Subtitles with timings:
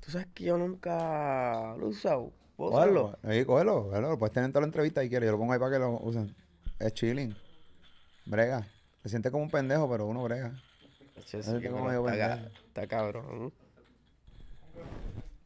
[0.00, 2.32] Tú sabes que yo nunca lo he usado.
[2.56, 3.18] ¿Puedo usarlo?
[3.22, 5.26] Cógelo, cógelo, Lo puedes tener en toda la entrevista y quieres.
[5.26, 6.34] Yo lo pongo ahí para que lo usen.
[6.78, 7.36] Es chilling.
[8.24, 8.66] Brega.
[9.02, 10.52] Se siente como un pendejo, pero uno brega.
[12.12, 13.52] Está, ca- está cabrón.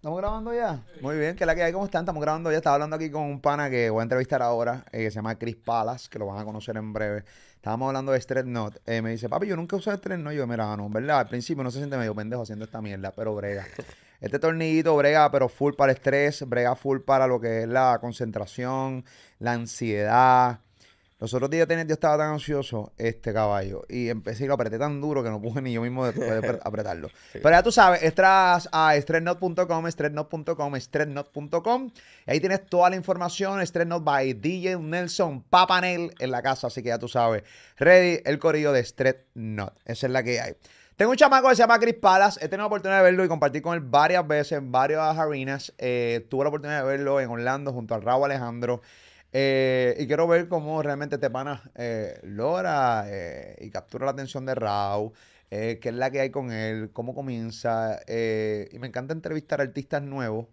[0.00, 0.82] ¿Estamos grabando ya?
[1.02, 2.04] Muy bien, que la que hay, ¿cómo están?
[2.04, 2.56] Estamos grabando ya.
[2.56, 5.38] Estaba hablando aquí con un pana que voy a entrevistar ahora, eh, que se llama
[5.38, 7.22] Chris Palas, que lo van a conocer en breve.
[7.54, 8.78] Estábamos hablando de Stress Not.
[8.86, 10.32] Eh, me dice, papi, yo nunca usé Stress Not.
[10.32, 11.18] Yo, mira, no, ¿verdad?
[11.18, 13.66] Al principio no se siente medio pendejo haciendo esta mierda, pero brega.
[14.22, 17.98] Este tornillito brega, pero full para el estrés, brega full para lo que es la
[18.00, 19.04] concentración,
[19.38, 20.60] la ansiedad.
[21.20, 24.78] Los otros días tenía- yo estaba tan ansioso, este caballo, y empecé y lo apreté
[24.78, 26.04] tan duro que no pude ni yo mismo
[26.64, 27.08] apretarlo.
[27.32, 31.90] Pero ya tú sabes, entras a stressnot.com, stressnot.com, stressnot.com,
[32.26, 36.82] y ahí tienes toda la información, Stressnot by DJ Nelson Papanel en la casa, así
[36.82, 37.42] que ya tú sabes,
[37.76, 40.54] ready el corillo de Stressnot, esa es la que hay.
[40.96, 42.36] Tengo un chamaco que se llama Chris Palas.
[42.36, 45.72] He tenido la oportunidad de verlo y compartir con él varias veces en varias arenas.
[45.78, 48.82] Eh, tuve la oportunidad de verlo en Orlando junto al Raúl Alejandro.
[49.32, 54.44] Eh, y quiero ver cómo realmente este pana eh, logra eh, y captura la atención
[54.46, 55.12] de Raúl.
[55.50, 58.00] eh, qué es la que hay con él, cómo comienza.
[58.08, 60.46] y me encanta entrevistar artistas nuevos.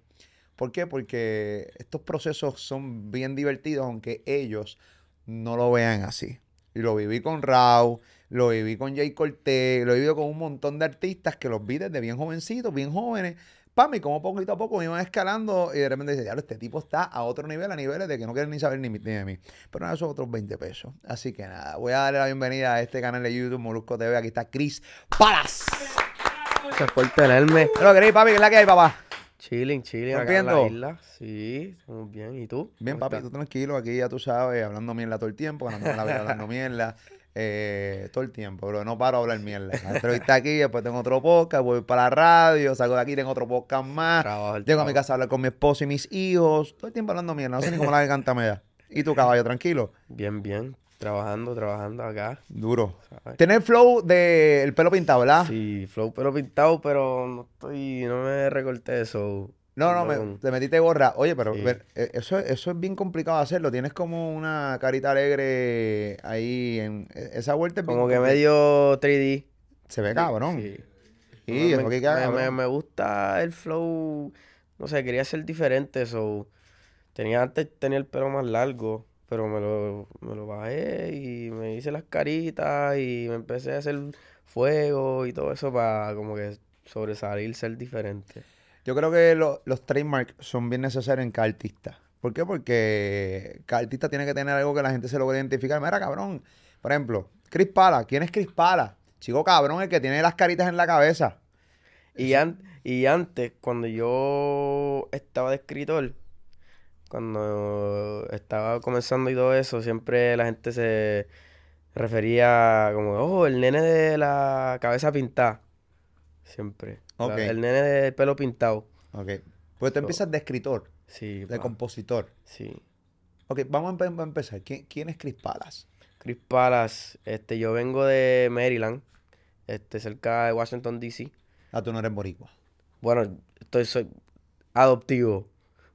[0.55, 0.87] ¿Por qué?
[0.87, 4.79] Porque estos procesos son bien divertidos, aunque ellos
[5.25, 6.39] no lo vean así.
[6.73, 10.79] Y lo viví con Raúl, lo viví con Jay Cortés, lo vivido con un montón
[10.79, 13.35] de artistas que los vi desde bien jovencitos, bien jóvenes.
[13.77, 16.79] Pam, y como poquito a poco me iban escalando y de repente dice, este tipo
[16.79, 19.23] está a otro nivel, a niveles de que no quieren ni saber ni, ni de
[19.23, 19.37] mí.
[19.69, 20.91] Pero nada, esos otros 20 pesos.
[21.03, 24.17] Así que nada, voy a darle la bienvenida a este canal de YouTube, Molusco TV.
[24.17, 24.81] Aquí está Chris
[25.15, 25.63] Palas.
[26.63, 27.69] Gracias por tenerme.
[27.71, 28.95] Pero Chris, papi, ¿qué es la que hay, papá?
[29.37, 30.99] Chilling, chilling acá en la isla.
[31.19, 32.35] Sí, estamos bien.
[32.41, 32.73] ¿Y tú?
[32.79, 33.29] Bien, ¿Cómo papi, estás?
[33.29, 36.47] tú tranquilo, aquí ya tú sabes, hablando mierda todo el tiempo, ganándome la vida hablando
[36.47, 36.95] mierda,
[37.39, 39.71] eh, todo el tiempo, bro, no paro de hablar mierda.
[39.93, 43.47] Entrevista aquí, después tengo otro podcast, voy para la radio, salgo de aquí, tengo otro
[43.47, 46.75] podcast más, Trabajo, llego a mi casa a hablar con mi esposo y mis hijos,
[46.77, 48.63] todo el tiempo hablando mierda, no sé ni cómo la garganta me da.
[48.89, 49.91] ¿Y tu caballo, tranquilo?
[50.07, 50.75] Bien, bien.
[50.97, 52.39] Trabajando, trabajando acá.
[52.49, 52.95] Duro.
[53.07, 53.37] ¿sabes?
[53.37, 55.45] Tiene el flow del pelo pintado, ¿verdad?
[55.45, 59.51] Sí, flow pero pintado, pero no estoy, no me recorté eso.
[59.77, 61.13] No, no, me, te metiste gorra.
[61.17, 61.61] Oye, pero Sí.
[61.61, 63.71] ver, eh, eso, eso es bien complicado de hacerlo.
[63.71, 67.81] Tienes como una carita alegre ahí en e- esa vuelta.
[67.81, 69.45] es bien Como que medio 3D.
[69.87, 70.59] Se ve cabrón.
[70.61, 70.77] Sí.
[71.45, 74.33] Sí, Me- que me gusta el flow.
[74.79, 76.07] No sé, quería ser diferente.
[76.07, 76.47] So,
[77.13, 81.75] tenía antes tenía el pelo más largo, pero me lo, me lo bajé y me
[81.75, 83.95] hice las caritas y me empecé a hacer
[84.45, 88.41] fuego y todo eso para como que sobresalir, ser diferente.
[88.87, 91.99] Yo creo que lo- los trademarks son bien necesarios en cada artista.
[92.21, 92.45] ¿Por qué?
[92.45, 95.81] Porque cada artista tiene que tener algo que la gente se logre identificar.
[95.81, 96.41] Mira, cabrón.
[96.81, 98.05] Por ejemplo, Chris Pala.
[98.05, 98.95] ¿Quién es Chris Pala?
[99.19, 101.39] Chico cabrón, el que tiene las caritas en la cabeza.
[102.15, 106.13] Y, an- y antes, cuando yo estaba de escritor,
[107.09, 111.27] cuando estaba comenzando y todo eso, siempre la gente se
[111.95, 115.61] refería como, oh, el nene de la cabeza pintada.
[116.47, 116.99] Siempre.
[117.17, 117.37] La- Ok.
[117.37, 118.87] el nene del pelo pintado.
[119.11, 119.31] Ok.
[119.79, 122.31] Pues tú So- empiezas de escritor, Sí, de pa, compositor.
[122.43, 122.81] sí.
[123.49, 124.61] Ok, vamos a empe- a empezar.
[124.61, 125.87] ¿Quién, quién es Chris Palas?
[126.17, 129.01] Chris Palas, este, yo vengo de Maryland,
[129.67, 131.31] este, cerca de Washington, D.C.
[131.71, 132.49] Ah, tú no eres boricua.
[133.01, 134.09] Bueno, estoy, soy
[134.73, 135.47] adoptivo.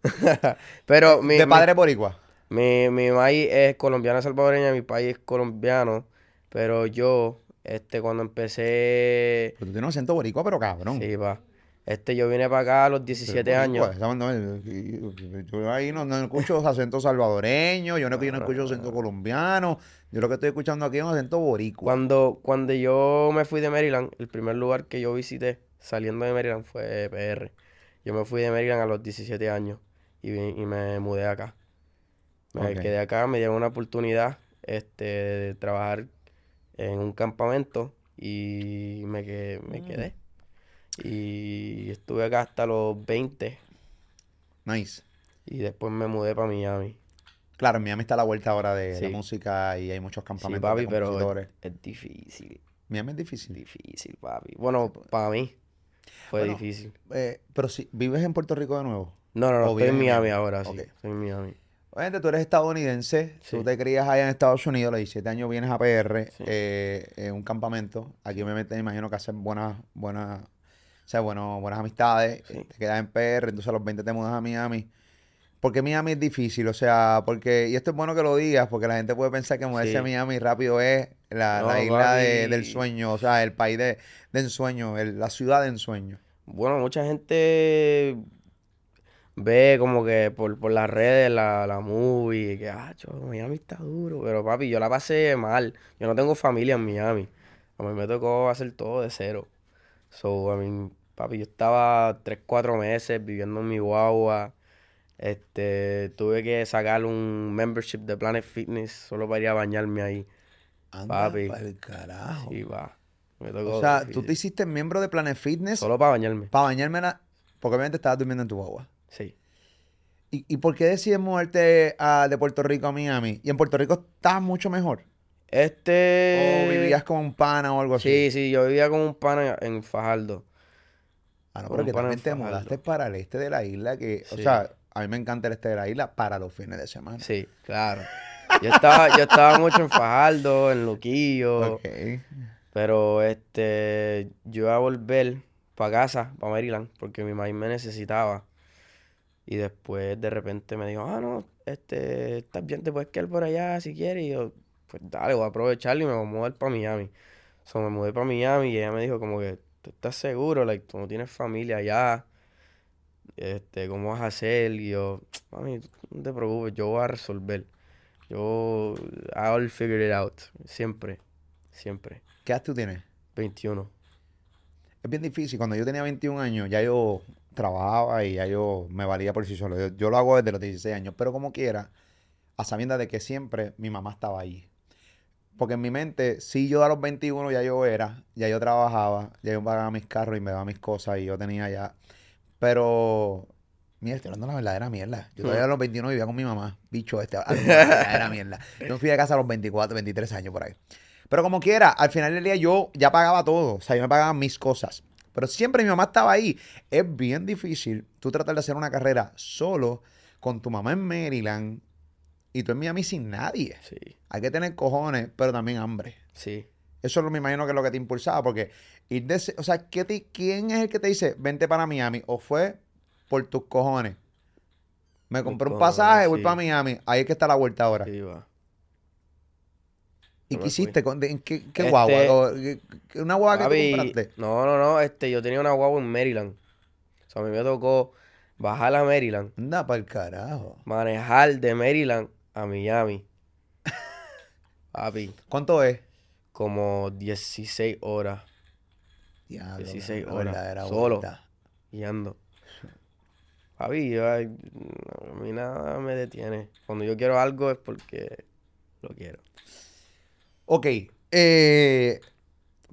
[0.86, 2.18] Pero mi, de mi- padre boricua.
[2.48, 6.06] Mi, mi maíz es colombiana salvadoreña, mi país es colombiano,
[6.50, 11.00] pero yo, este, cuando empecé, Pero tú tienes un acento boricua, pero cabrón.
[11.00, 11.40] sí, va,
[11.84, 14.16] este, yo vine para acá a los Pero 17 boricua, años.
[14.16, 14.34] no,
[15.50, 18.94] yo, ahí no, no escucho acento salvadoreño, yo no, yo no escucho acento no.
[18.94, 19.78] colombiano,
[20.10, 21.84] yo lo que estoy escuchando aquí es un acento boricua.
[21.84, 26.32] Cuando, cuando yo me fui de Maryland, el primer lugar que yo visité saliendo de
[26.32, 27.52] Maryland fue PR.
[28.04, 29.78] Yo me fui de Maryland a los 17 años
[30.22, 31.54] y, me mudé acá.
[32.54, 32.80] Me Ok.
[32.80, 36.06] quedé acá, me dieron una oportunidad este, de trabajar
[36.76, 39.84] en un campamento y me quedé, me Mm.
[39.86, 40.14] quedé.
[41.04, 43.58] Y estuve acá hasta los 20
[44.64, 45.02] Nice.
[45.46, 46.96] y después me mudé para Miami.
[47.56, 49.08] Claro, en Miami está a la vuelta ahora de la Sí.
[49.08, 53.54] música y hay muchos Sí, campamentos papi, de pero es, es difícil, Miami es difícil.
[53.54, 54.54] difícil, papi.
[54.56, 55.54] Bueno, para mí
[56.30, 56.92] fue Bueno, difícil.
[57.12, 59.12] Eh, pero si vives en Puerto Rico de nuevo.
[59.34, 60.30] No, no, ¿O no, estoy en Miami Miami?
[60.30, 60.70] ahora, sí.
[60.70, 60.78] Ok.
[60.78, 61.54] Estoy en Miami.
[61.94, 65.50] Obviamente tú eres estadounidense, tú te crías allá en Estados Unidos, a los 17 años
[65.50, 66.44] vienes a PR, Sí.
[66.46, 68.10] eh, en un campamento.
[68.24, 70.48] Aquí obviamente me imagino que hacen buenas, buenas, o
[71.04, 72.64] sea, bueno, buenas amistades, Sí.
[72.66, 74.88] te quedas en PR, entonces a los 20 te mudas a Miami.
[75.60, 76.66] ¿Por qué Miami es difícil?
[76.66, 79.58] O sea, porque, y esto es bueno que lo digas, porque la gente puede pensar
[79.58, 80.02] que moverse a.
[80.02, 83.98] Miami rápido es la, isla de- del sueño, o sea, el país de,
[84.32, 86.18] de ensueño, el- la ciudad de ensueño.
[86.46, 88.16] Bueno, mucha gente
[89.36, 93.76] ve como que por, por las redes la, la movie, que, ah, cho, Miami está
[93.76, 95.74] duro, pero papi, yo la pasé mal.
[95.98, 97.28] Yo no tengo familia en Miami.
[97.78, 99.48] A mí me tocó hacer todo de cero.
[100.10, 104.54] So, I mean, papi, yo estaba tres, cuatro meses viviendo en mi guagua.
[105.18, 110.26] Este, tuve que sacar un membership de Planet Fitness solo para ir a bañarme ahí.
[110.90, 111.48] Anda Papi.
[111.48, 112.50] pa'l carajo.
[112.50, 112.96] Sí, va.
[113.38, 116.46] Me tocó O sea, tú te hiciste miembro de Planet Fitness Solo para bañarme.
[116.46, 117.20] para bañarme la...
[117.58, 118.88] Porque obviamente estabas durmiendo en tu guagua.
[119.12, 119.36] Sí.
[120.30, 123.40] ¿Y, y por qué decides moverte a- de Puerto Rico a Miami?
[123.42, 125.04] ¿Y en Puerto Rico estás mucho mejor?
[125.48, 126.64] Este.
[126.66, 128.08] ¿O vivías como un pana o algo así?
[128.08, 130.44] Sí, sí, yo vivía como un pana en Fajardo.
[131.54, 134.36] Ah, no, pero que también te mudaste para el este de la isla, que, o
[134.38, 137.18] sea, a mí me encanta el este de la isla para los fines de semana.
[137.20, 138.00] Sí, claro.
[138.62, 141.74] Yo estaba, yo estaba mucho en Fajardo, en Luquillo.
[141.74, 141.88] Ok.
[142.72, 145.42] Pero este, yo iba a volver
[145.74, 148.44] para casa, para Maryland, porque mi mamá me necesitaba.
[149.46, 153.44] Y después de repente me dijo, ah, no, este, estás bien, te puedes quedar por
[153.44, 154.24] allá si quieres.
[154.24, 154.52] Y yo,
[154.88, 157.10] pues dale, voy a aprovecharlo y me voy a mudar para Miami.
[157.64, 160.64] So, me mudé para Miami y ella me dijo como que, ¿tú estás seguro?
[160.64, 162.26] Like, tú no tienes familia allá.
[163.36, 164.72] Este, ¿cómo vas a hacer?
[164.72, 165.80] Y yo, mami,
[166.10, 167.66] no te preocupes, yo voy a resolver.
[168.28, 168.94] Yo,
[169.36, 170.40] I'll figure it out.
[170.64, 171.18] Siempre,
[171.70, 172.22] siempre.
[172.44, 173.02] ¿Qué edad tú tienes?
[173.36, 173.90] 21.
[175.02, 175.58] Es bien difícil.
[175.58, 177.22] Cuando yo tenía 21 años, ya yo
[177.54, 179.78] trabajaba y ya yo me valía por sí solo.
[179.78, 181.90] Yo, yo lo hago desde los 16 años, pero como quiera,
[182.56, 184.68] a sabiendas de que siempre mi mamá estaba ahí.
[185.58, 189.30] Porque en mi mente, si yo a los 21 ya yo era, ya yo trabajaba,
[189.42, 191.94] ya yo pagaba mis carros y me daba mis cosas y yo tenía ya.
[192.58, 193.48] Pero,
[194.00, 195.30] mira, estoy hablando de la verdadera mierda.
[195.36, 196.78] Yo todavía a los 21 vivía con mi mamá.
[196.90, 198.58] Bicho, este, la verdadera mierda.
[198.80, 200.74] Yo me fui de casa a los 24, 23 años por ahí.
[201.28, 203.76] Pero como quiera, al final del día yo ya pagaba todo.
[203.76, 205.02] O sea, yo me pagaba mis cosas.
[205.32, 206.58] Pero siempre mi mamá estaba ahí.
[206.90, 210.02] Es bien difícil tú tratar de hacer una carrera solo
[210.40, 211.80] con tu mamá en Maryland
[212.52, 213.76] y tú en Miami sin nadie.
[213.82, 213.96] Sí,
[214.28, 216.14] Hay que tener cojones, pero también hambre.
[216.34, 216.66] sí.
[217.02, 218.70] Eso es lo me imagino que es lo que te impulsaba, porque
[219.08, 222.22] ir de o sea, ¿qué te- ¿quién es el que te dice, vente para Miami?
[222.26, 222.78] ¿O fue
[223.28, 224.16] por tus cojones?
[225.28, 226.44] Me compré un pasaje, voy sí.
[226.44, 226.98] para Miami.
[227.06, 228.04] Ahí es que está la vuelta ahora.
[228.04, 228.46] Sí, va.
[230.52, 231.02] ¿Y qué hiciste?
[231.02, 232.32] ¿Con- de- ¿En qué, qué Este- guagua?
[232.32, 234.32] ¿O- qué- qué- ¿Una guagua que tú compraste?
[234.36, 236.54] no, no, no, este, yo tenía una guagua en Maryland.
[237.26, 238.12] O sea, a mí me tocó
[238.58, 240.76] bajar a Maryland, Anda para el carajo.
[240.84, 243.26] manejar de Maryland a Miami.
[244.92, 246.00] Papi, ¿Cuánto es?
[246.52, 248.42] como 16 horas
[249.48, 251.16] Diablo, 16 una horas, solo.
[251.20, 251.48] vuelta.
[251.90, 252.36] guiando.
[253.78, 254.38] Papi, yo, a
[255.40, 256.68] mí nada me detiene.
[256.86, 258.44] Cuando yo quiero algo es porque
[259.00, 259.40] lo quiero.
[260.66, 260.86] Ok,
[261.30, 262.20] eh,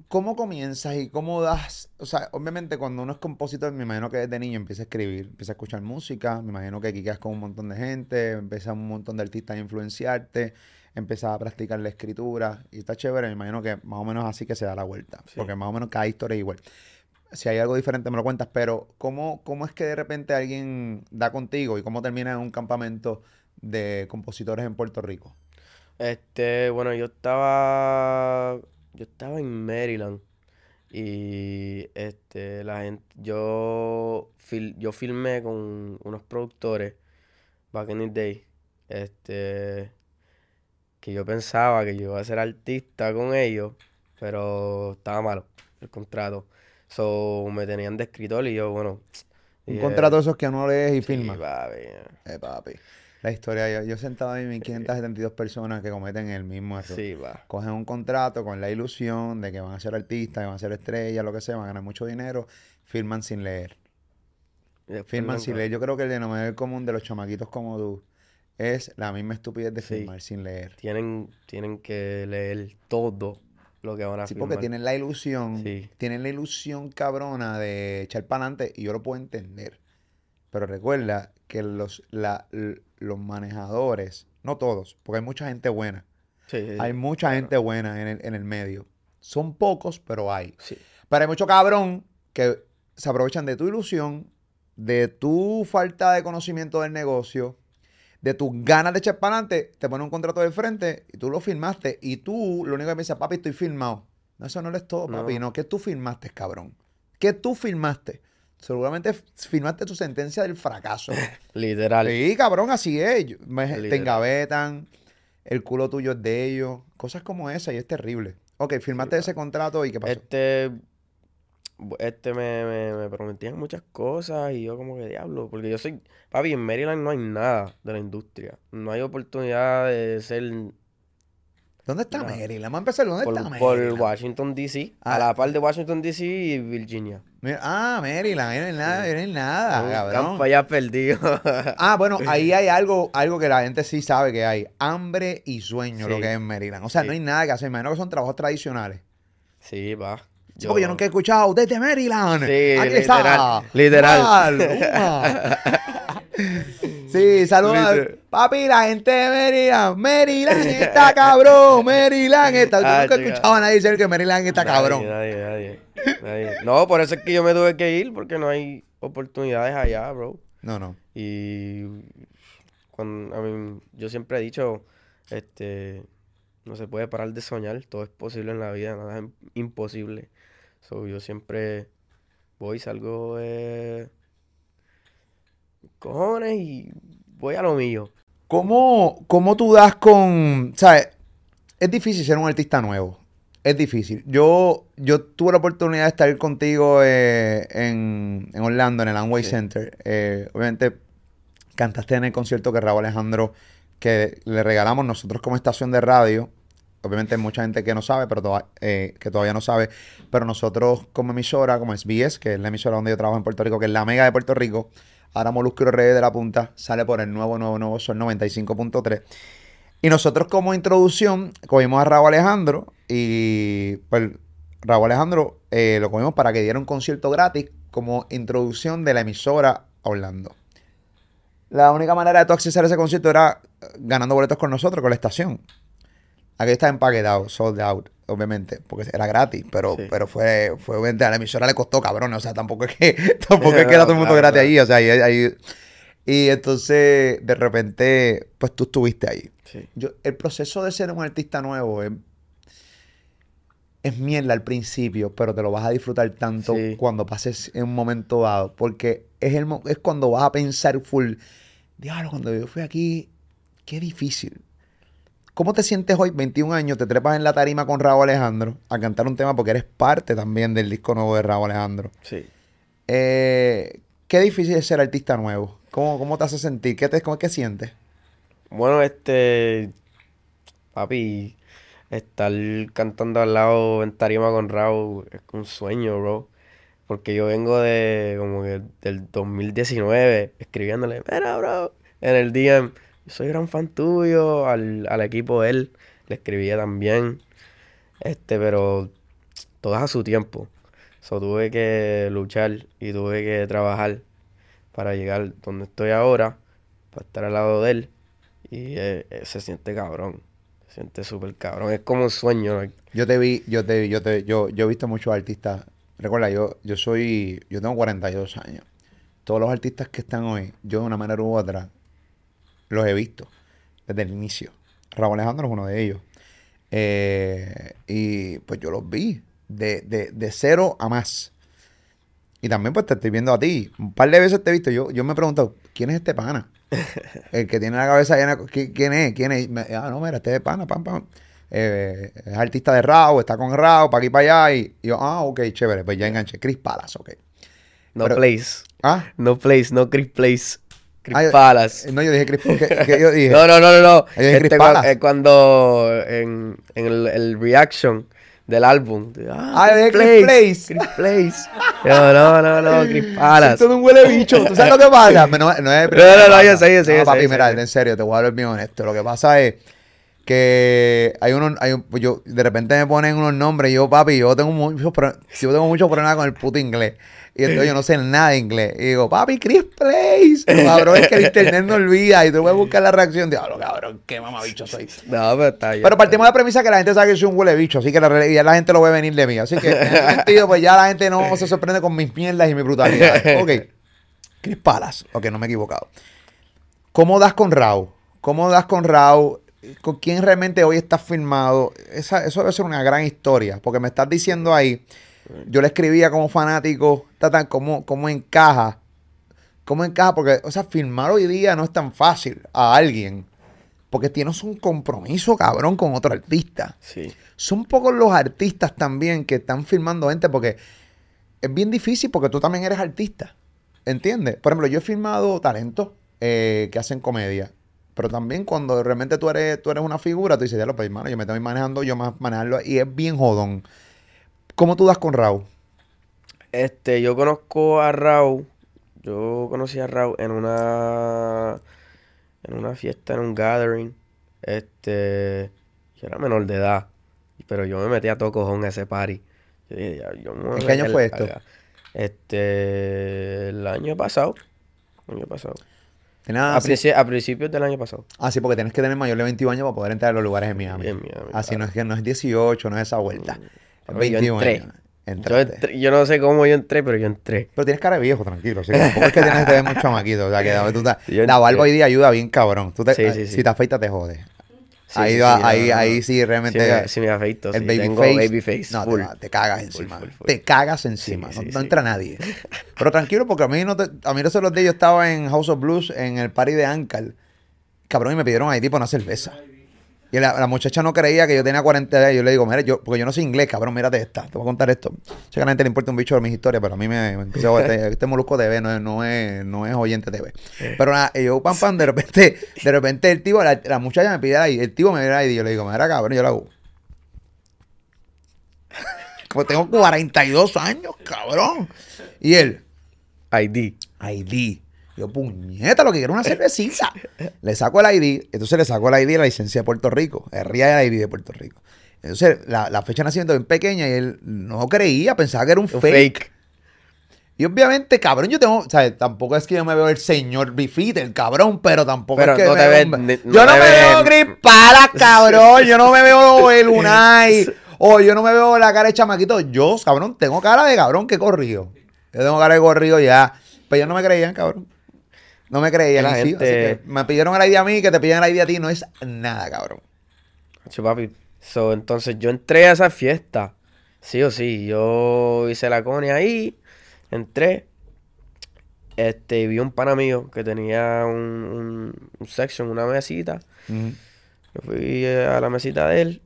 [0.08, 1.88] ¿cómo comienzas y cómo das?
[1.98, 5.26] O sea, obviamente cuando uno es compositor, me imagino que desde niño empieza a escribir,
[5.26, 8.72] empieza a escuchar música, me imagino que aquí quedas con un montón de gente, empieza
[8.72, 10.54] un montón de artistas a influenciarte,
[10.94, 14.46] empiezas a practicar la escritura y está chévere, me imagino que más o menos así
[14.46, 15.34] que se da la vuelta, Sí.
[15.36, 16.58] porque más o menos cada historia es igual.
[17.32, 21.04] Si hay algo diferente me lo cuentas, pero ¿cómo, cómo es que de repente alguien
[21.12, 23.22] da contigo y cómo termina en un campamento
[23.62, 25.36] de compositores en Puerto Rico?
[26.00, 28.58] Este, bueno, yo estaba,
[28.94, 30.20] yo estaba en Maryland
[30.90, 36.94] y este, la gente, yo, fil- yo filmé con unos productores
[37.72, 38.46] back in the day,
[38.88, 39.92] este,
[41.00, 43.74] que yo pensaba que yo iba a ser artista con ellos,
[44.18, 45.46] pero estaba malo
[45.80, 46.46] el contrato.
[46.88, 49.00] So, me tenían de escritor y yo, bueno,
[49.66, 51.38] Un contrato de esos que uno lees y sí, firma.
[51.38, 51.78] papi,
[52.24, 52.72] Eh, papi.
[53.22, 56.96] La historia, yo, yo sentado ahí, 1572 personas que cometen el mismo error.
[56.96, 57.44] sí, va.
[57.48, 60.58] Cogen un contrato con la ilusión de que van a ser artistas, que van a
[60.58, 62.46] ser estrellas, lo que sea, van a ganar mucho dinero,
[62.84, 63.76] firman sin leer.
[64.88, 65.70] Y después Firman sin leer.
[65.70, 68.02] Yo creo que el denominador común de los chamaquitos como tú
[68.58, 69.94] es la misma estupidez de Sí.
[69.98, 70.74] firmar sin leer.
[70.76, 73.38] Tienen, tienen que leer todo
[73.82, 74.60] lo que van a Sí, porque firmar.
[74.60, 75.88] tienen la ilusión, Sí.
[75.98, 79.78] tienen la ilusión cabrona de echar para adelante y yo lo puedo entender.
[80.50, 82.46] Pero recuerda que los, la-
[82.98, 86.04] los manejadores, no todos, porque hay mucha gente buena,
[86.46, 87.36] Sí, hay mucha claro.
[87.36, 88.86] gente buena en el, en el medio.
[89.20, 90.54] Son pocos, pero hay.
[90.58, 90.76] sí.
[91.08, 92.64] Pero hay mucho cabrón que
[92.96, 94.30] se aprovechan de tu ilusión,
[94.76, 97.56] de tu falta de conocimiento del negocio,
[98.20, 101.30] de tus ganas de echar para adelante, te ponen un contrato de frente y tú
[101.30, 104.06] lo firmaste y tú lo único que me dices, papi, estoy firmado.
[104.38, 105.34] No, eso no es todo, papi.
[105.34, 105.46] No.
[105.46, 106.74] No, ¿qué tú firmaste, cabrón?
[107.18, 108.22] ¿Qué tú firmaste?
[108.60, 111.12] Seguramente firmaste tu sentencia del fracaso.
[111.54, 112.06] Literal.
[112.06, 113.40] Sí, cabrón, así es.
[113.46, 114.86] Me- te engavetan,
[115.44, 118.36] el culo tuyo es de ellos, cosas como esa y es terrible.
[118.58, 120.12] Ok, firmaste ese contrato y ¿qué pasó?
[120.12, 120.70] Este,
[121.98, 125.98] este me, me, me prometían muchas cosas y yo como que diablo, porque yo soy,
[126.28, 130.42] papi, en Maryland no hay nada de la industria, no hay oportunidad de ser
[131.86, 132.64] ¿Dónde está Maryland?
[132.64, 133.06] Vamos a empezar.
[133.06, 134.00] ¿Dónde por, está por Maryland?
[134.00, 135.16] Washington DC, Ah.
[135.16, 137.22] a la par de Washington DC y Virginia.
[137.42, 138.58] Mira- ah, Maryland.
[138.60, 140.24] No hay nada, no hay nada, Un cabrón.
[140.26, 141.18] campo allá perdido.
[141.78, 144.66] Ah, bueno, ahí hay algo, algo que la gente sí sabe que hay.
[144.78, 146.84] Hambre y sueño, lo que es en Maryland.
[146.84, 147.06] O sea, Sí.
[147.06, 147.68] no hay nada que hacer.
[147.68, 149.00] Imagino que son trabajos tradicionales.
[149.60, 150.20] sí, va.
[150.66, 152.44] Porque yo nunca he escuchado desde Maryland.
[152.44, 153.62] Sí, Aquí literal, está.
[153.72, 154.22] literal.
[154.22, 155.58] Mal.
[157.12, 158.08] sí, saludos.
[158.30, 159.96] Papi, la gente de Maryland.
[159.98, 161.84] Maryland está cabrón.
[161.84, 162.80] Maryland está.
[162.80, 165.06] Yo Ah, nunca escuchado a nadie decir que Maryland está Nadie, cabrón.
[165.08, 165.80] Nadie, nadie,
[166.22, 166.50] nadie.
[166.64, 170.10] No, por eso es que yo me tuve que ir, porque no hay oportunidades allá,
[170.12, 170.38] bro.
[170.62, 170.96] No, no.
[171.14, 171.84] Y
[172.90, 174.84] cuando, I mean, yo siempre he dicho,
[175.30, 176.02] este,
[176.64, 179.24] no se puede parar de soñar, todo es posible en la vida, nada es
[179.54, 180.28] imposible.
[180.80, 181.88] So, yo siempre
[182.58, 184.10] voy, salgo de
[186.00, 186.90] cojones y
[187.38, 188.10] voy a lo mío.
[188.48, 191.08] ¿Cómo, cómo tú das con, sabes,
[191.78, 193.20] es difícil ser un artista nuevo.
[193.62, 194.24] Es difícil.
[194.26, 199.44] Yo, yo tuve la oportunidad de estar contigo eh, en, en Orlando, en el Amway
[199.44, 199.50] Sí.
[199.50, 199.96] Center.
[200.04, 200.96] Eh, obviamente,
[201.76, 203.52] cantaste en el concierto que Raúl Alejandro,
[203.98, 206.48] que le regalamos nosotros como estación de radio.
[207.02, 209.90] Obviamente hay mucha gente que no sabe, pero toda- eh, que todavía no sabe.
[210.30, 213.62] Pero nosotros como emisora, como SBS, que es la emisora donde yo trabajo en Puerto
[213.62, 214.90] Rico, que es la mega de Puerto Rico,
[215.34, 219.22] ahora Molusco Reyes de la Punta, sale por el nuevo, nuevo, nuevo Sol 95.3.
[220.02, 224.30] Y nosotros como introducción cogimos a Raúl Alejandro y pues
[224.80, 229.20] Raúl Alejandro eh, lo cogimos para que diera un concierto gratis como introducción de la
[229.20, 230.54] emisora a Orlando.
[231.68, 235.02] La única manera de tú acceder a ese concierto era eh, ganando boletos con nosotros,
[235.02, 235.60] con la estación.
[236.62, 240.02] Aquí está empaquetado, sold out, obviamente, porque era gratis, pero, Sí.
[240.10, 243.12] pero fue, fue obviamente, a la emisora le costó cabrón, o sea, tampoco es que,
[243.48, 244.68] tampoco es que era todo el mundo Claro, gratis claro.
[244.68, 245.54] ahí, o sea, ahí, ahí-
[246.26, 249.50] y entonces, de repente, pues tú estuviste ahí.
[249.64, 249.88] Sí.
[249.94, 252.10] Yo, el proceso de ser un artista nuevo es,
[254.02, 256.96] es mierda al principio, pero te lo vas a disfrutar tanto Sí.
[256.96, 261.34] cuando pases en un momento dado, porque es, el, es cuando vas a pensar full,
[261.98, 263.28] diablo, cuando yo fui aquí,
[263.84, 264.60] qué difícil.
[265.54, 268.98] ¿Cómo te sientes hoy, 21 años, te trepas en la tarima con Raúl Alejandro a
[268.98, 272.10] cantar un tema porque eres parte también del disco nuevo de Raúl Alejandro?
[272.22, 272.46] Sí.
[273.08, 275.78] Eh, qué difícil es ser artista nuevo.
[275.90, 276.94] ¿Cómo, cómo te hace sentir?
[276.96, 277.92] ¿Qué, te, cómo, ¿Qué sientes?
[278.70, 279.90] Bueno, este,
[280.92, 281.56] papi,
[282.10, 282.52] estar
[282.92, 286.48] cantando al lado en tarima con Raúl es un sueño, bro.
[287.08, 292.92] Porque yo vengo de, como que del 2019, escribiéndole, mira, bro, en el DM,
[293.30, 295.92] soy gran fan tuyo, al, al equipo él,
[296.28, 297.40] le escribía también,
[298.20, 299.10] este, pero
[299.80, 300.68] todo es a su tiempo.
[301.20, 304.22] So, tuve que luchar y tuve que trabajar
[304.92, 306.56] para llegar donde estoy ahora,
[307.10, 308.10] para estar al lado de él.
[308.70, 310.42] Y eh, eh, se siente cabrón.
[310.88, 311.92] Se siente súper cabrón.
[311.92, 312.90] Es como un sueño.
[313.12, 315.84] Yo te vi, yo te vi, yo te, yo, yo he visto muchos artistas.
[316.18, 318.84] Recuerda, yo, yo soy, yo tengo 42 años.
[319.44, 321.88] Todos los artistas que están hoy, yo de una manera u otra,
[322.90, 323.48] los he visto
[324.06, 324.70] desde el inicio.
[325.12, 326.20] Raúl Alejandro es uno de ellos.
[326.90, 331.52] Eh, y pues yo los vi de, de, de cero a más.
[332.60, 333.90] Y también pues te estoy viendo a ti.
[333.98, 334.90] Un par de veces te he visto.
[334.90, 336.68] Yo, yo me he preguntado, ¿quién es este pana?
[337.52, 338.58] El que tiene la cabeza llena.
[338.58, 339.32] ¿qui- ¿Quién es?
[339.32, 339.68] ¿Quién es?
[339.68, 341.24] Me- ah, no, mira, este es pana, pam, pam.
[341.70, 344.74] Eh, es artista de Rao, está con Rao, para aquí para allá.
[344.76, 346.58] Y, y yo, ah, ok, chévere, pues ya enganché.
[346.58, 347.30] Chris Palas, ok.
[348.14, 348.84] No Pero- place.
[349.02, 350.78] Ah, No place, no Chris Place.
[351.22, 352.10] Chris Ah, Palace.
[352.12, 353.50] no, yo dije Chris, que, que yo dije.
[353.52, 354.26] No, no, no, no, no.
[354.36, 358.26] Yo dije Chris Este, eh, cuando en, en el, el reaction
[358.66, 359.32] del álbum.
[359.52, 360.94] Ah, yo dije Chris Place.
[360.94, 361.70] Chris Place.
[362.04, 363.78] No, no, no, no, Chris Palace.
[363.84, 364.64] Todo un huele bicho.
[364.64, 365.46] ¿Tú sabes lo que pasa?
[365.50, 367.48] No, no es No, no, no, yo sé, yo sé, No, yo sé, papi, yo
[367.50, 367.80] mira, sé.
[367.80, 369.04] en serio, te voy a hablar bien honesto.
[369.04, 369.74] Lo que pasa es
[370.46, 374.38] que hay unos, hay un- yo, de repente me ponen unos nombres y yo, papi,
[374.38, 377.14] yo tengo muchos, pro- yo tengo muchos problemas con el puto inglés.
[377.54, 378.94] Y entonces yo no sé nada de inglés.
[378.98, 380.64] Y digo, papi, Chris Place.
[380.66, 383.50] Cabrón es que el internet no olvida y tú puedes buscar la reacción.
[383.50, 385.08] Diablo, cabrón, qué mamabicho soy.
[385.26, 386.02] No, pero está bien.
[386.02, 388.12] Pero partimos de la premisa que la gente sabe que soy un huele bicho, así
[388.12, 389.58] que la realidad la gente lo ve venir de mí.
[389.58, 392.70] Así que en ese sentido, pues ya la gente no se sorprende con mis mierdas
[392.70, 393.42] y mi brutalidad.
[393.60, 393.70] Ok.
[394.60, 395.24] Chris Palas.
[395.32, 396.08] Ok, no me he equivocado.
[397.12, 398.08] ¿Cómo das con Raúl?
[398.40, 399.60] ¿Cómo das con Raúl?
[400.02, 401.92] ¿Con quién realmente hoy estás filmado?
[402.12, 405.04] Esa, eso debe ser una gran historia, porque me estás diciendo ahí,
[405.66, 408.98] yo le escribía como fanático, tata, ¿cómo, cómo encaja?
[409.84, 410.34] ¿Cómo encaja?
[410.34, 413.46] Porque, o sea, filmar hoy día no es tan fácil a alguien,
[414.08, 417.32] porque tienes un compromiso cabrón con otro artista Sí.
[417.56, 420.76] son pocos los artistas también que están filmando gente porque
[421.60, 423.54] es bien difícil porque tú también eres artista.
[424.06, 424.56] ¿Entiendes?
[424.56, 426.08] Por ejemplo, yo he filmado talentos
[426.40, 427.70] eh, que hacen comedia.
[428.14, 431.06] Pero también cuando realmente tú eres, tú eres una figura, tú dices, ya lo pues,
[431.06, 432.80] hermano, yo me estoy manejando, yo más manejarlo.
[432.84, 433.84] Y es bien jodón.
[434.80, 435.64] ¿Cómo tú das con Raúl?
[436.72, 438.66] Este, yo conozco a Raúl.
[439.22, 441.82] Yo conocí a Raúl en una.
[442.62, 444.14] En una fiesta, en un gathering.
[444.62, 445.70] Este.
[446.16, 447.08] Yo era menor de edad.
[447.66, 449.42] Pero yo me metí a todo cojón a ese party.
[449.90, 451.46] Yo dije, ya, yo me ¿En qué año fue esto?
[452.14, 453.68] Este.
[453.68, 454.54] El año pasado.
[455.28, 455.74] Año pasado.
[456.46, 458.24] Nada, a, principios del año pasado.
[458.38, 460.42] Ah, sí, porque tienes que tener mayor de 21 años para poder entrar a los
[460.42, 461.06] lugares en Miami.
[461.06, 461.20] En
[461.52, 463.56] Así no, es que, no es 18, no es esa vuelta.
[463.56, 464.82] Mm yo entré.
[465.26, 465.98] Yo, entré.
[465.98, 467.68] yo, no sé cómo yo entré, pero yo entré.
[467.74, 468.82] Pero tienes cara de viejo, tranquilo.
[468.82, 470.46] Tampoco es que tienes que ver muy chamaquito.
[470.46, 472.92] O sea, que tú te, la barba hoy día ayuda bien cabrón.
[472.94, 474.40] Tú te, si te afeitas, te jodes.
[475.14, 477.08] ahí, va, ahí, ahí sí realmente.
[477.08, 479.06] Si me, me, afeito, el baby, face, No,
[479.38, 480.20] te, cagas encima.
[480.44, 481.50] Te cagas encima.
[481.72, 482.38] no, entra nadie.
[482.98, 485.68] Pero tranquilo, porque a mí no te, a mí los días yo estaba en House
[485.68, 487.34] of Blues en el party de Ankar.
[488.08, 489.52] Cabrón, y me pidieron ahí tipo una cerveza.
[490.32, 492.36] Y la, la muchacha no creía que yo tenía 40 años.
[492.36, 494.42] Yo le digo, mira, yo, porque yo no soy inglés, cabrón, mírate esta.
[494.42, 495.12] Te voy a contar esto.
[495.26, 497.08] Sé que a la gente le importa un bicho de mis historias, pero a mí
[497.08, 497.36] me.
[497.52, 500.52] este, este molusco TV no es, no es, no es oyente TV.
[500.96, 504.38] Pero nada, yo, pam, pam, de repente, de repente el tipo, la, la muchacha me
[504.38, 506.48] pide ahí, el tipo me pide ahí, y yo le digo, mira, cabrón, yo lo
[506.48, 506.68] hago.
[509.48, 511.88] Como tengo 42 años, cabrón.
[512.40, 512.84] Y él,
[513.52, 513.94] ID.
[514.20, 514.80] ID.
[515.16, 517.12] Yo, puñeta, lo que quiero es una cervecita.
[517.62, 520.46] le saco el ID, entonces le saco el ID de la licencia de Puerto Rico.
[520.52, 521.82] El RIA el ID de Puerto Rico.
[522.22, 525.80] Entonces, la, la fecha de nacimiento bien pequeña y él no creía, pensaba que era
[525.80, 526.14] un, Un fake.
[526.38, 526.52] fake.
[527.58, 530.72] Y obviamente, cabrón, yo tengo, o sea, tampoco es que yo me veo el señor
[530.72, 533.72] Bifite, el cabrón, pero tampoco Pero es que no me te veo ves- Yo no
[533.74, 535.82] me veo ves- Gripalas, cabrón.
[535.84, 537.66] Yo no me veo el Unai.
[537.98, 539.60] O yo no me veo la cara de chamaquito.
[539.60, 541.92] Yo, cabrón, tengo cara de cabrón que he corrido.
[542.32, 543.52] Yo tengo cara de corrido ya.
[543.90, 544.86] Pero ellos no me creían, cabrón.
[545.70, 546.24] No me creían.
[546.24, 546.64] La gente- así
[547.04, 548.78] que me pidieron el ID a mí, que te piden el ID a ti.
[548.78, 550.00] No es nada, cabrón.
[550.84, 551.30] Hacho, papi.
[551.60, 553.74] So, entonces yo entré a esa fiesta.
[554.20, 554.86] Sí o sí.
[554.86, 556.76] Yo hice la cone ahí.
[557.30, 557.86] Entré.
[559.16, 563.60] Este, vi un pana mío que tenía un, un, un section, una mesita.
[563.88, 566.42] Yo fui a la mesita de él.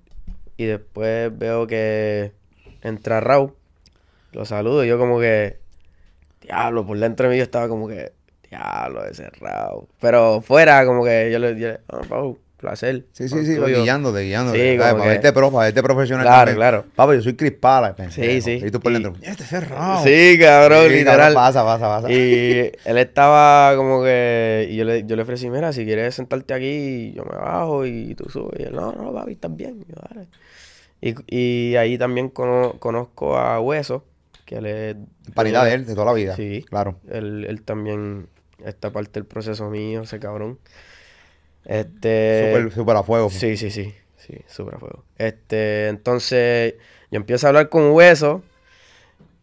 [0.56, 2.32] Y después veo que
[2.82, 3.54] entra Raúl.
[4.32, 5.58] Lo saludo y yo como que...
[6.42, 8.12] Diablo, por dentro de mí yo estaba como que...
[8.58, 9.86] Diablo, ese Raúl.
[10.00, 11.78] Pero fuera como que yo le dije...
[11.88, 13.04] Ah, Raúl, placer.
[13.12, 13.82] Sí, sí, sí, tuyo".
[13.82, 14.58] guiándote, guiándote.
[14.72, 16.24] Sí, como Para que- verte pro, para verte profesional.
[16.24, 16.56] Claro, también.
[16.56, 16.84] claro.
[16.94, 17.94] Papi, yo soy Chris Pala.
[18.10, 18.62] Sí, sí.
[18.64, 20.02] Y tú por Y- dentro, este es cerrado.
[20.04, 21.34] Sí, cabrón, Sí, literal.
[21.34, 22.10] Pasa, pasa, pasa.
[22.10, 24.68] Y él estaba como que.
[24.70, 28.14] Y yo le, yo le ofrecí, mira, si quieres sentarte aquí, yo me bajo y
[28.14, 28.58] tú subes.
[28.60, 29.84] Y él, no, no, papi, estás bien.
[29.86, 30.28] Y yo, dale.
[31.02, 31.14] Y,
[31.72, 34.06] y ahí también cono- conozco a Hueso,
[34.46, 34.96] que él es.
[35.34, 36.34] Panidad de él, de toda la vida.
[36.34, 36.64] Sí.
[36.70, 36.96] Claro.
[37.10, 38.28] Él, él también
[38.64, 40.58] está parte del proceso mío, ese cabrón.
[41.64, 42.52] Este.
[42.52, 43.30] Súper, súper a fuego.
[43.30, 43.94] Sí, sí, sí.
[44.16, 45.04] Sí, súper a fuego.
[45.18, 46.74] Este, entonces,
[47.10, 48.42] yo empiezo a hablar con Hueso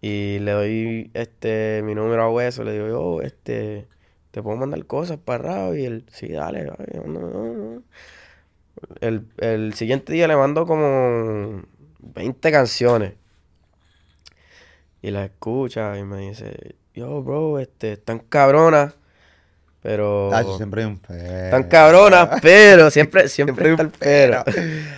[0.01, 2.63] y le doy este mi número a Hueso.
[2.63, 3.87] Le digo, yo, este,
[4.31, 5.77] te puedo mandar cosas para Raúl.
[5.77, 7.83] Y él, sí, dale, dale, no, no, no".
[8.99, 11.61] El, el siguiente día le mando como
[11.99, 13.13] 20 canciones.
[15.01, 18.95] Y las escucha y me dice, yo, bro, este, están cabronas,
[19.81, 20.29] pero...
[20.31, 21.19] Tacho, siempre hay un pero.
[21.45, 24.43] Están cabronas, pero siempre, siempre, está el pero.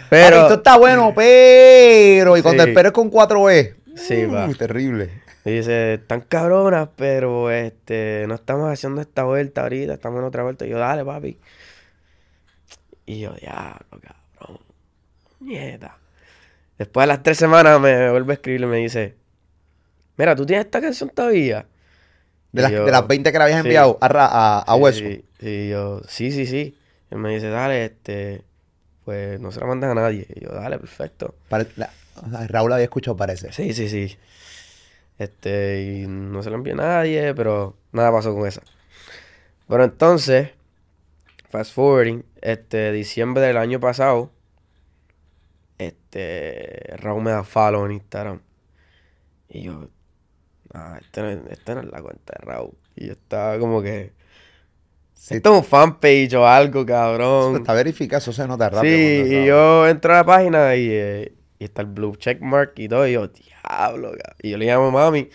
[0.10, 2.38] Pero, esto está bueno, pero.
[2.38, 2.70] Y cuando Sí.
[2.70, 3.76] el pero es con 4E.
[3.96, 4.48] Sí, va.
[4.48, 5.22] uh, Terrible.
[5.46, 10.44] y dice, están cabronas, pero este, no estamos haciendo esta vuelta ahorita, estamos en otra
[10.44, 10.66] vuelta.
[10.66, 11.38] Y yo, dale, papi.
[13.06, 14.60] Y yo, diablo, cabrón.
[15.42, 15.98] Nieta.
[16.78, 19.16] Después de las tres semanas me vuelve a escribir y me dice,
[20.18, 21.66] mira, ¿tú tienes esta canción todavía?
[22.54, 23.68] De las, yo, de las 20 que le habías sí.
[23.68, 25.04] enviado a, a, a Sí, Hueso.
[25.42, 26.78] Y yo, sí, sí, sí.
[27.12, 28.44] Él me dice, dale, este,
[29.06, 30.28] pues no se la mandan a nadie.
[30.36, 31.36] Y yo, dale, perfecto.
[31.50, 31.90] Pare- la-
[32.48, 33.52] Raúl había escuchado, parece.
[33.52, 34.18] Sí, sí, sí.
[35.20, 38.62] Este, y no se lo envié a nadie, pero nada pasó con esa.
[39.68, 40.52] Pero entonces,
[41.50, 44.32] fast forwarding, este, diciembre del año pasado,
[45.78, 48.42] este, Raúl me da follow en Instagram.
[49.50, 49.90] Y yo,
[50.74, 52.72] ah, esta no, es- esta no es la cuenta de Raúl.
[52.96, 54.12] Y yo estaba como que,
[55.14, 57.56] Sí, esto es un fanpage o algo, cabrón.
[57.56, 58.94] está verificado, eso se nota rápido.
[58.94, 62.90] Sí, y yo entro a la página y, eh, y está el blue checkmark y
[62.90, 63.08] todo.
[63.08, 64.36] Y yo, diablo, cabrón.
[64.42, 65.30] Y yo le llamo a mami.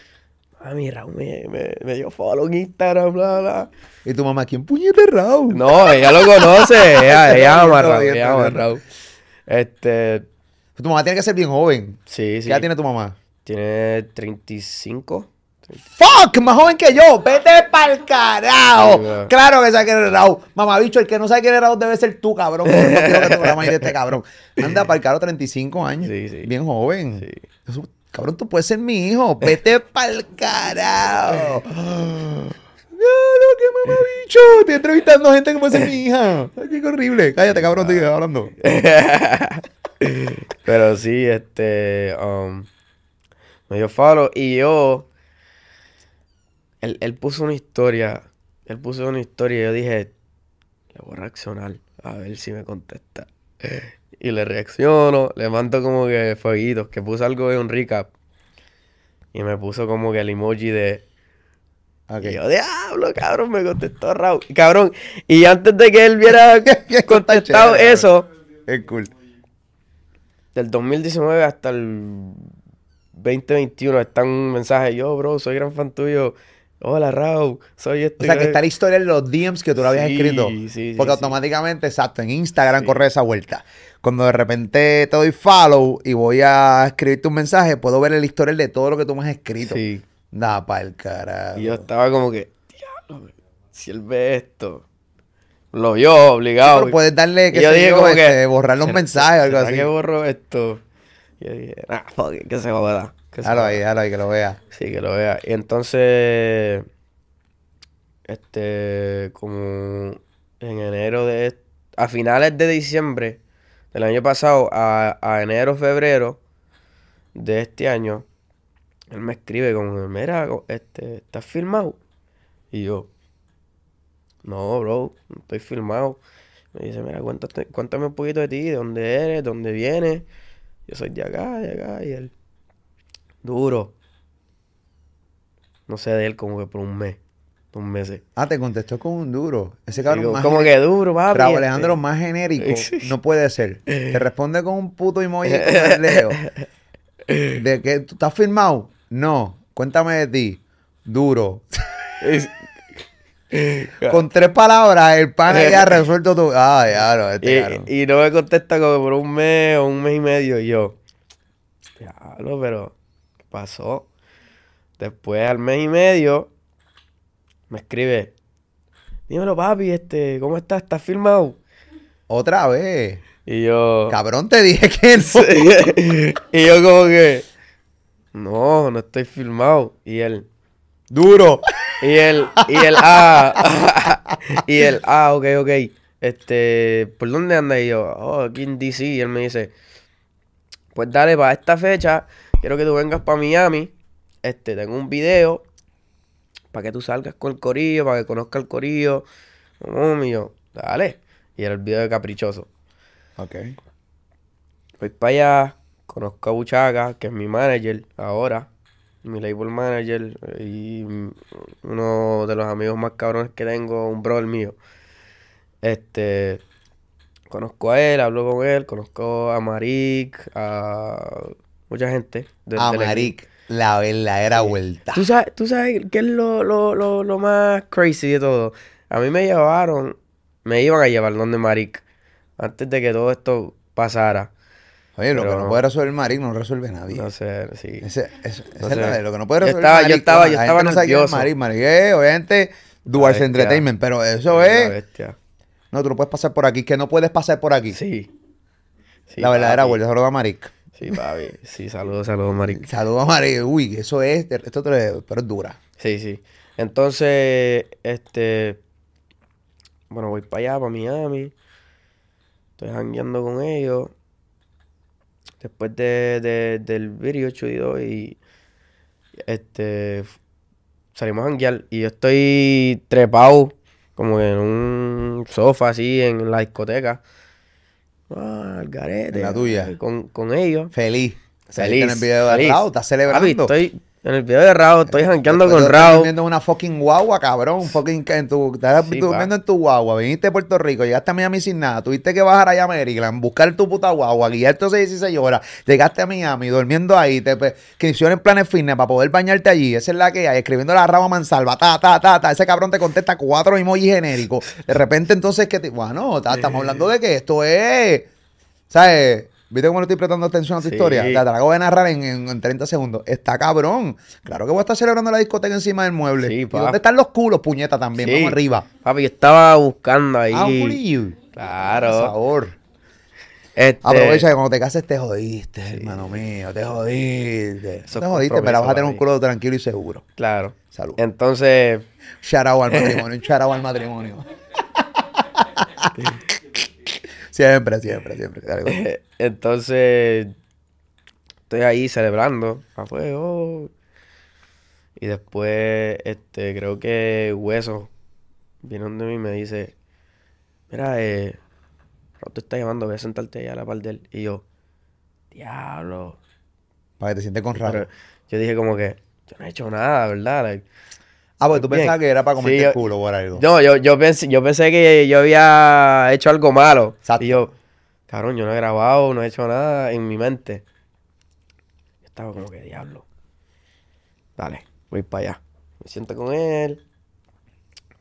[0.63, 3.71] Mami, Raúl me, me, me dio follow en Instagram, bla, bla.
[4.05, 5.57] Y tu mamá, ¿quién puñete Raúl?
[5.57, 6.75] No, ella lo conoce.
[6.99, 8.03] Ella, ella ama a Raúl.
[8.05, 8.51] Ella ama a.
[8.51, 8.83] Raúl.
[9.47, 10.23] Este,
[10.77, 11.97] Tu mamá tiene que ser bien joven.
[12.05, 12.49] sí, sí.
[12.49, 13.17] ¿Qué edad tiene tu mamá?
[13.49, 15.27] Tiene 35.
[15.71, 17.23] Fuck, más joven que yo.
[17.23, 19.27] Vete pa'l carajo.
[19.27, 20.37] Claro que sabe quién es Raúl.
[20.55, 22.69] Mamá, bicho, el que no sabe quién es Raúl debe ser tú, cabrón.
[22.69, 24.23] No quiero que te programas de este cabrón.
[24.63, 26.09] Anda pa'l carajo, 35 años.
[26.11, 26.43] Sí, sí.
[26.47, 27.21] Bien joven.
[27.21, 27.31] Sí.
[27.71, 29.35] Eso- cabrón, tú puedes ser mi hijo.
[29.37, 31.63] Vete pa'l carajo.
[32.99, 34.39] Claro, qué mamá, bicho.
[34.61, 36.51] Estoy entrevistando gente que puede ser mi hija.
[36.61, 37.33] Ay, qué horrible.
[37.33, 38.51] Cállate, cabrón, sigue hablando.
[40.65, 42.17] Pero sí, este.
[42.21, 42.65] Um,
[43.69, 45.09] me dio follow y yo.
[46.81, 48.23] Él, él puso una historia.
[48.67, 50.13] Él puso una historia y yo dije.
[50.95, 51.77] Le voy a reaccionar.
[52.03, 53.27] A ver si me contesta.
[54.21, 55.31] Y le reacciono.
[55.37, 56.89] Le mando como que fueguitos.
[56.89, 58.11] Que puso algo de un recap.
[59.33, 61.07] Y me puso como que el emoji de.
[62.09, 62.25] Ok.
[62.25, 64.41] Y yo, diablo, cabrón, me contestó Raúl.
[64.57, 64.93] Cabrón.
[65.29, 66.61] Y antes de que él viera
[67.07, 68.29] contestado eso
[68.67, 69.05] Es cool.
[70.55, 72.33] del 2019 hasta el
[73.23, 76.35] 2021 están mensajes, yo, bro, soy gran fan tuyo.
[76.81, 78.25] Hola, Raúl, soy este.
[78.25, 80.49] O sea, que está la historia en los DMs que tú le habías Sí, escrito.
[80.49, 81.15] sí, sí, Porque sí.
[81.15, 82.87] automáticamente, exacto, en Instagram Sí.
[82.87, 83.65] corre esa vuelta.
[84.01, 88.25] Cuando de repente te doy follow y voy a escribirte un mensaje, puedo ver el
[88.25, 89.75] historial de todo lo que tú me has escrito.
[89.75, 90.01] Sí.
[90.31, 91.59] Da pa'l carajo.
[91.59, 92.53] Y yo estaba como que,
[93.09, 93.27] diablo,
[93.73, 94.85] si él ve esto.
[95.73, 96.81] Lo vio obligado.
[96.81, 99.57] Pero puedes darle, que yo dije como que, este, borrar los ¿será- mensajes o algo
[99.59, 99.77] ¿será así.
[99.77, 100.79] que borro esto?
[101.41, 103.15] Yo dije, ah, fuck it, que se joda.
[103.35, 103.67] Déjalo joda".
[103.69, 104.63] ahí, déjalo ahí, que lo vea.
[104.71, 105.39] Sí, que lo vea.
[105.45, 106.85] Y entonces,
[108.25, 110.21] este, como
[110.61, 111.59] en enero de,
[111.97, 113.41] a finales de diciembre
[113.93, 116.41] del año pasado, a, a enero, febrero
[117.35, 118.25] de este año,
[119.11, 121.97] él me escribe como, mira, este, ¿estás filmado?
[122.71, 123.09] Y yo,
[124.43, 126.19] no, bro, no estoy filmado.
[126.73, 130.23] Me dice, mira, cuéntate, cuéntame un poquito de ti, de dónde eres, de dónde vienes.
[130.89, 132.33] Yo soy de acá, de acá, y él,
[133.43, 133.95] duro.
[135.87, 137.17] No sé de él como que por un mes,
[137.73, 138.23] dos meses.
[138.35, 139.75] Ah, te contestó con un duro.
[139.87, 141.41] Ese cabrón más como que duro, papi.
[141.41, 141.57] Este.
[141.57, 142.75] Alejandro más genérico
[143.09, 143.83] no puede ser.
[143.85, 145.59] Te responde con un puto emoji con
[145.93, 146.31] el dedo.
[147.27, 148.91] ¿De que tú estás firmado?
[149.11, 149.57] No.
[149.75, 150.63] Cuéntame de ti.
[151.05, 151.63] Duro.
[152.23, 152.49] Es-
[154.11, 156.53] Con tres palabras, el pana ya ha resuelto tu.
[156.55, 160.03] Ah, ya, no, este y, y no me contesta como por un mes o un
[160.03, 160.59] mes y medio.
[160.61, 160.97] Y yo,
[161.99, 162.97] diablo, pero
[163.37, 164.07] ¿qué pasó?
[164.99, 166.51] Después, al mes y medio,
[167.69, 168.35] me escribe,
[169.29, 170.83] dímelo, papi, este, ¿cómo estás?
[170.83, 171.57] ¿Estás filmado?
[172.27, 173.21] Otra vez.
[173.47, 176.35] Y yo, Cabrón, te dije que no.
[176.53, 177.43] y yo como que,
[178.35, 179.95] no, no estoy filmado.
[180.05, 180.47] Y él,
[181.09, 181.63] Duro.
[182.03, 185.69] Y el, y el, ah, y el, ah, ok, ok.
[186.21, 187.81] Este, ¿por dónde anda?
[187.81, 189.05] Y yo, oh, aquí en DC.
[189.05, 189.73] Y él me dice,
[190.95, 192.27] pues dale, para esta fecha,
[192.61, 193.93] quiero que tú vengas para Miami.
[194.43, 195.63] Este, tengo un video
[196.73, 199.25] para que tú salgas con el corillo, para que conozca el corillo.
[199.81, 201.19] Oh, y yo, dale.
[201.57, 202.69] Y era el video de Caprichoso.
[203.37, 203.57] Ok.
[205.01, 208.69] Voy para allá, conozco a Buchaga, que es mi manager ahora,
[209.23, 211.03] mi label manager, y
[211.83, 214.75] uno de los amigos más cabrones que tengo, un brother mío.
[215.81, 216.61] Este,
[217.49, 221.49] conozco a él, hablo con él, conozco a Marik, a
[221.89, 222.47] mucha gente.
[222.67, 223.07] del- A del equipo.
[223.09, 225.13] Maric, la verdadera vuelta.
[225.15, 228.73] ¿Tú sabes, tú sabes qué es lo, lo, lo, lo más crazy de todo?
[229.09, 230.17] A mí me llevaron,
[230.65, 232.03] me iban a llevar donde Marik,
[232.59, 234.53] antes de que todo esto pasara.
[235.19, 237.17] Oye, lo pero que no puede resolver Maric no lo resuelve nadie.
[237.17, 237.89] No sé, sí.
[238.05, 238.63] Ese, es
[238.97, 241.37] la lo que no puede Yo resolver estaba- yo estaba- yo estaba no nervioso.
[241.37, 241.57] Maric.
[241.57, 242.71] Maric es, obviamente,
[243.05, 243.47] Duarte bestia.
[243.47, 244.89] Entertainment, pero eso es...
[244.91, 245.37] bestia.
[245.91, 247.93] No, tú no puedes pasar por aquí, que no puedes pasar por aquí.
[247.93, 248.31] Sí.
[249.27, 250.71] Sí, la verdadera vuelta, saludos a Maric.
[250.99, 251.49] Sí, papi.
[251.63, 252.87] Sí, saludos, saludos, Maric.
[252.87, 253.65] Saludos a Maric.
[253.65, 254.91] Uy, eso es, esto te,
[255.27, 255.77] pero es dura.
[255.97, 256.41] Sí, sí.
[256.77, 258.79] Entonces, este.
[260.11, 261.53] Bueno, voy para allá, para Miami.
[262.73, 264.09] Estoy jangueando con ellos.
[265.61, 268.39] Después de, de- del video chudido y.
[269.47, 270.25] Este.
[271.15, 271.85] Salimos a janguear.
[271.91, 273.73] Y yo estoy trepado.
[274.15, 277.23] Como en un sofá así en la discoteca.
[278.31, 279.39] Ah, al garete.
[279.39, 279.97] En la tuya.
[279.99, 280.91] Con, con ellos.
[280.93, 281.37] Feliz.
[281.71, 282.69] Feliz, en el video de feliz.
[282.71, 283.41] Raúl, estás celebrando.
[283.41, 283.51] Papi,
[283.91, 286.15] estoy en el video de Raúl, estoy jangueando Después con Raúl.
[286.17, 287.85] durmiendo en una fucking guagua, cabrón.
[287.85, 289.61] Fucking, en tu, estás Sí, durmiendo pa.
[289.61, 290.17] en tu guagua.
[290.19, 292.03] Viniste de Puerto Rico, llegaste a Miami sin nada.
[292.03, 295.61] Tuviste que bajar allá a Maryland, buscar tu puta guagua, guiarte 16 horas.
[295.87, 297.41] Llegaste a Miami, durmiendo ahí.
[297.41, 299.95] Te pe- que hicieron planes fitness para poder bañarte allí.
[299.95, 300.59] Esa es la que hay.
[300.59, 301.77] Escribiendo la rama mansalva.
[301.79, 302.51] Ta, ta, ta, ta.
[302.51, 304.65] Ese cabrón te contesta cuatro emojis genéricos.
[304.87, 305.91] De repente, entonces, que te.
[305.91, 308.23] Bueno, ta- estamos hablando de que esto es.
[308.89, 309.45] ¿Sabes?
[309.71, 310.95] ¿Viste cómo le estoy prestando atención a tu Sí.
[310.95, 311.23] historia?
[311.25, 313.23] La, te la acabo de narrar en, en- en 30 segundos.
[313.27, 314.17] Está cabrón.
[314.43, 316.49] Claro que voy a estar celebrando la discoteca encima del mueble.
[316.49, 318.29] Sí, ¿Y dónde están los culos, puñeta, también?
[318.29, 318.35] Sí.
[318.37, 318.85] Vamos arriba.
[319.03, 320.53] Papi, yo estaba buscando ahí.
[320.57, 321.23] Ah, un culillo.
[321.31, 322.13] Por Claro.
[322.13, 322.69] favor.
[323.75, 326.73] Este, Aprovecha que cuando te cases te jodiste, hermano mío.
[326.73, 328.03] Te jodiste.
[328.07, 330.25] Eso te jodiste, pero vas a tener un culo tranquilo y seguro.
[330.35, 330.73] Claro.
[330.91, 331.15] Salud.
[331.17, 332.01] Entonces,
[332.43, 334.45] Shout out al matrimonio, un shout out al matrimonio.
[337.59, 339.23] siempre, siempre, siempre.
[339.39, 340.49] Entonces,
[341.63, 342.83] estoy ahí celebrando.
[345.21, 348.09] Y después, este, creo que Hueso
[348.83, 349.97] viene donde mí y me dice,
[350.91, 351.59] mira, eh,
[352.41, 354.29] Raúl te está llamando, voy a sentarte allá a la par de él.
[354.31, 354.65] Y yo,
[355.51, 356.39] diablo.
[357.19, 358.09] Para que te sientes con Pero raro.
[358.49, 359.17] yo dije como que,
[359.49, 360.63] yo no he hecho nada, ¿verdad?
[360.63, 360.87] Like,
[361.61, 362.01] Ah, pues tú bien.
[362.01, 363.59] pensabas que era para comerte Sí, el culo o algo.
[363.61, 367.17] No, yo, yo, pensé, yo pensé que yo había hecho algo malo.
[367.19, 367.45] Exacto.
[367.45, 367.73] Y yo,
[368.27, 370.85] cabrón, yo no he grabado, no he hecho nada en mi mente.
[372.21, 373.25] Yo estaba como que, diablo.
[374.57, 375.63] Dale, voy para allá.
[376.05, 377.05] Me siento con él.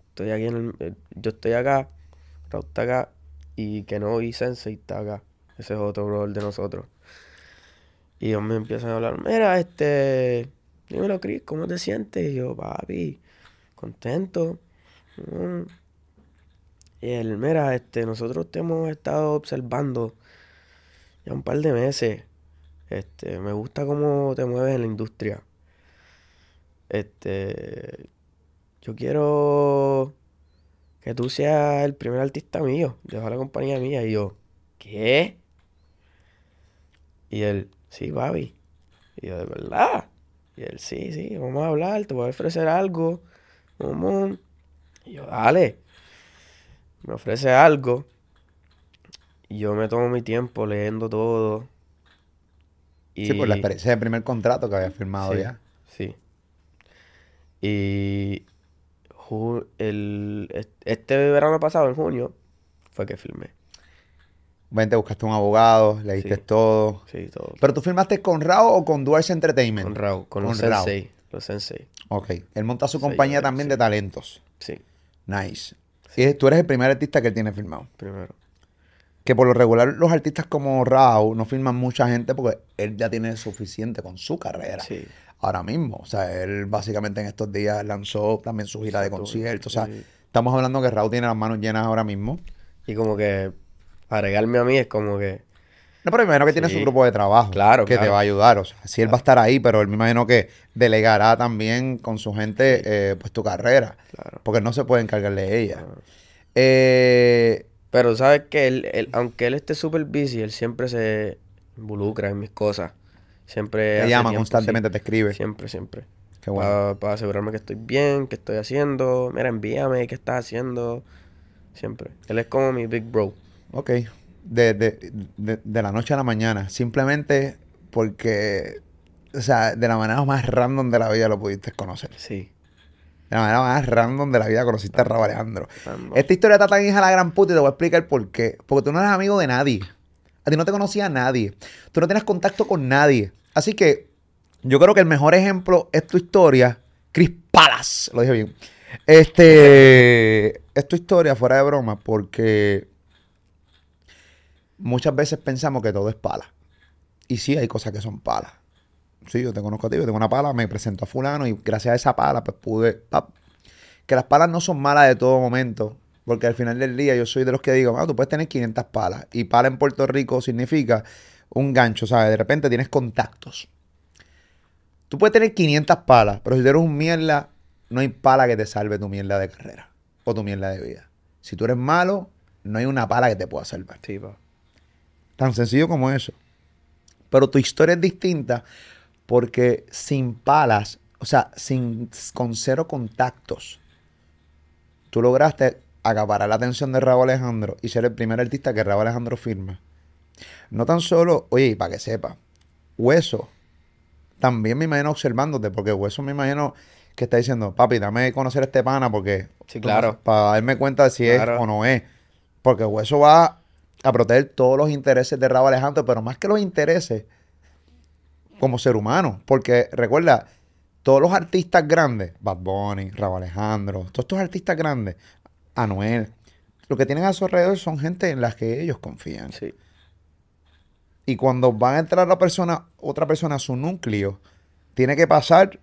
[0.10, 0.74] Estoy aquí en el...
[0.80, 1.90] eh, Yo estoy acá.
[2.50, 3.10] Raúl está acá.
[3.56, 5.22] Y Kenobi Sensei está acá.
[5.58, 6.86] Ese es otro brother de nosotros.
[8.20, 9.20] Y ellos me empiezan a hablar.
[9.24, 10.50] Mira, este...
[10.90, 12.32] Dímelo, Chris, ¿cómo te sientes?
[12.32, 13.20] Y yo, papi,
[13.78, 14.60] contento.
[17.00, 20.14] Y él, mira, este, nosotros te hemos estado observando
[21.26, 22.24] ya un par de meses.
[22.90, 25.42] Este, me gusta cómo te mueves en la industria.
[26.90, 28.10] Este,
[28.82, 30.14] yo quiero
[31.02, 34.04] que tú seas el primer artista mío, de la compañía mía.
[34.04, 34.36] Y yo,
[34.80, 35.38] ¿qué?
[37.30, 38.56] Y él, sí, papi.
[39.18, 40.10] Y yo, ¿de verdad?
[40.56, 43.22] Y él, sí, sí, vamos a hablar, te voy a ofrecer algo.
[43.80, 44.38] Vamos.
[45.06, 45.80] Y yo, dale.
[47.04, 48.06] Me ofrece algo.
[49.50, 51.68] Y yo me tomo mi tiempo leyendo todo.
[53.16, 55.60] Sí, por la Y- experiencia del primer contrato que había firmado Sí, ya.
[55.88, 56.16] Sí.
[57.62, 58.46] Y
[59.78, 62.34] el, est- este verano pasado, en junio,
[62.92, 63.52] fue que filmé.
[64.70, 66.42] Vente, buscaste un abogado, leíste Sí.
[66.46, 67.04] todo.
[67.12, 67.54] Sí, todo.
[67.60, 69.86] ¿Pero tú firmaste con Rao o con Duarte Entertainment?
[69.86, 71.10] Con Raúl, con Con sensei.
[71.32, 71.88] Los sensei.
[72.10, 72.32] Ok.
[72.56, 73.70] Él monta su compañía también sí.
[73.72, 74.42] de talentos.
[74.60, 74.80] Sí,
[75.26, 75.76] Nice.
[76.16, 77.88] Y tú eres el primer artista que él tiene firmado.
[77.98, 78.34] primero.
[79.24, 83.10] Que por lo regular los artistas como Rao no firman mucha gente porque él ya
[83.10, 84.82] tiene suficiente con su carrera.
[84.84, 85.06] Sí.
[85.40, 85.98] Ahora mismo.
[85.98, 89.68] O sea, él básicamente en estos días lanzó también su gira de conciertos.
[89.68, 89.90] O sea,
[90.26, 92.40] estamos hablando que Rao tiene las manos llenas ahora mismo.
[92.88, 93.52] Y como que
[94.10, 95.42] agregarme a mí es como que.
[96.08, 96.82] No, pero me imagino que tiene su Sí.
[96.84, 98.58] grupo de trabajo Claro, que te va a ayudar.
[98.60, 101.98] O sea, sí él va a estar ahí, pero él me imagino que delegará también
[101.98, 102.84] con su gente Sí.
[102.86, 103.98] eh, pues tu carrera.
[104.16, 104.40] Claro.
[104.44, 105.84] Porque no se puede encargar de ella.
[106.56, 111.40] Eh, Pero sabes que él, él- aunque él esté súper busy, él siempre se
[111.78, 112.94] involucra en mis cosas.
[113.46, 114.52] Siempre te llama tiempo, sí.
[114.52, 115.34] constantemente, te escribe.
[115.34, 116.04] Siempre, siempre.
[116.40, 116.98] Qué bueno.
[117.02, 119.30] Para, asegurarme que estoy bien, que estoy haciendo.
[119.34, 121.04] Mira, envíame, ¿qué estás haciendo?
[121.74, 122.12] Siempre.
[122.30, 123.34] Él es como mi big bro.
[123.74, 123.92] Ok.
[124.50, 126.70] De, de- de- de la noche a la mañana.
[126.70, 127.58] Simplemente
[127.92, 128.82] porque,
[129.34, 132.12] o sea, de la manera más random de la vida lo pudiste conocer.
[132.18, 132.52] Sí.
[133.30, 135.68] De la manera más random de la vida conociste a Raúl Alejandro.
[136.16, 138.30] Esta historia está tan hija de la gran puta y te voy a explicar por
[138.32, 138.58] qué.
[138.66, 139.82] Porque tú no eres amigo de nadie.
[140.46, 141.54] A ti no te conocía nadie.
[141.92, 143.34] Tú no tienes contacto con nadie.
[143.54, 144.08] Así que
[144.64, 146.80] yo creo que el mejor ejemplo es tu historia.
[147.12, 148.10] Chris Palas.
[148.14, 148.54] Lo dije bien.
[149.06, 150.62] Este.
[150.74, 152.88] es tu historia fuera de broma porque
[154.78, 156.54] muchas veces pensamos que todo es pala.
[157.28, 158.52] Y sí, hay cosas que son palas.
[159.28, 161.60] Sí, yo te conozco a ti, yo tengo una pala, me presento a fulano y
[161.64, 163.04] gracias a esa pala pues pude...
[164.06, 167.26] Que las palas no son malas de todo momento, porque al final del día yo
[167.26, 169.28] soy de los que digo, ah, tú puedes tener 500 palas.
[169.34, 171.04] Y pala en Puerto Rico significa
[171.50, 172.30] un gancho, ¿sabes?
[172.30, 173.68] De repente tienes contactos.
[175.10, 177.50] Tú puedes tener 500 palas, pero si tú eres un mierda,
[177.90, 179.90] no hay pala que te salve tu mierda de carrera
[180.24, 181.10] o tu mierda de vida.
[181.42, 182.30] Si tú eres malo,
[182.64, 184.00] no hay una pala que te pueda salvar.
[184.06, 184.20] Sí.
[185.38, 186.34] Tan sencillo como eso.
[187.30, 188.66] Pero tu historia es distinta
[189.26, 193.80] porque sin palas, o sea, sin, con cero contactos,
[195.10, 199.02] tú lograste acaparar la atención de Raúl Alejandro y ser el primer artista que Raúl
[199.02, 199.80] Alejandro firma.
[200.70, 202.38] No tan solo, oye, y para que sepa,
[202.98, 203.50] Hueso,
[204.40, 206.74] también me imagino observándote, porque Hueso me imagino
[207.16, 209.48] que está diciendo, papi, dame a conocer a este pana porque...
[209.68, 210.20] Sí, claro.
[210.24, 211.56] Para darme cuenta de si Claro.
[211.56, 212.04] es o no es.
[212.62, 213.62] Porque Hueso va
[214.04, 217.26] a proteger todos los intereses de Raúl Alejandro, pero más que los intereses,
[218.60, 219.42] como ser humano.
[219.46, 220.48] Porque recuerda,
[221.04, 225.16] todos los artistas grandes, Bad Bunny, Raúl Alejandro, todos estos artistas grandes,
[225.76, 226.34] Anuel,
[226.88, 229.52] lo que tienen a su alrededor son gente en las que ellos confían.
[229.52, 229.74] Sí.
[231.26, 234.40] Y cuando va a entrar la persona, otra persona a su núcleo,
[234.94, 235.80] tiene que pasar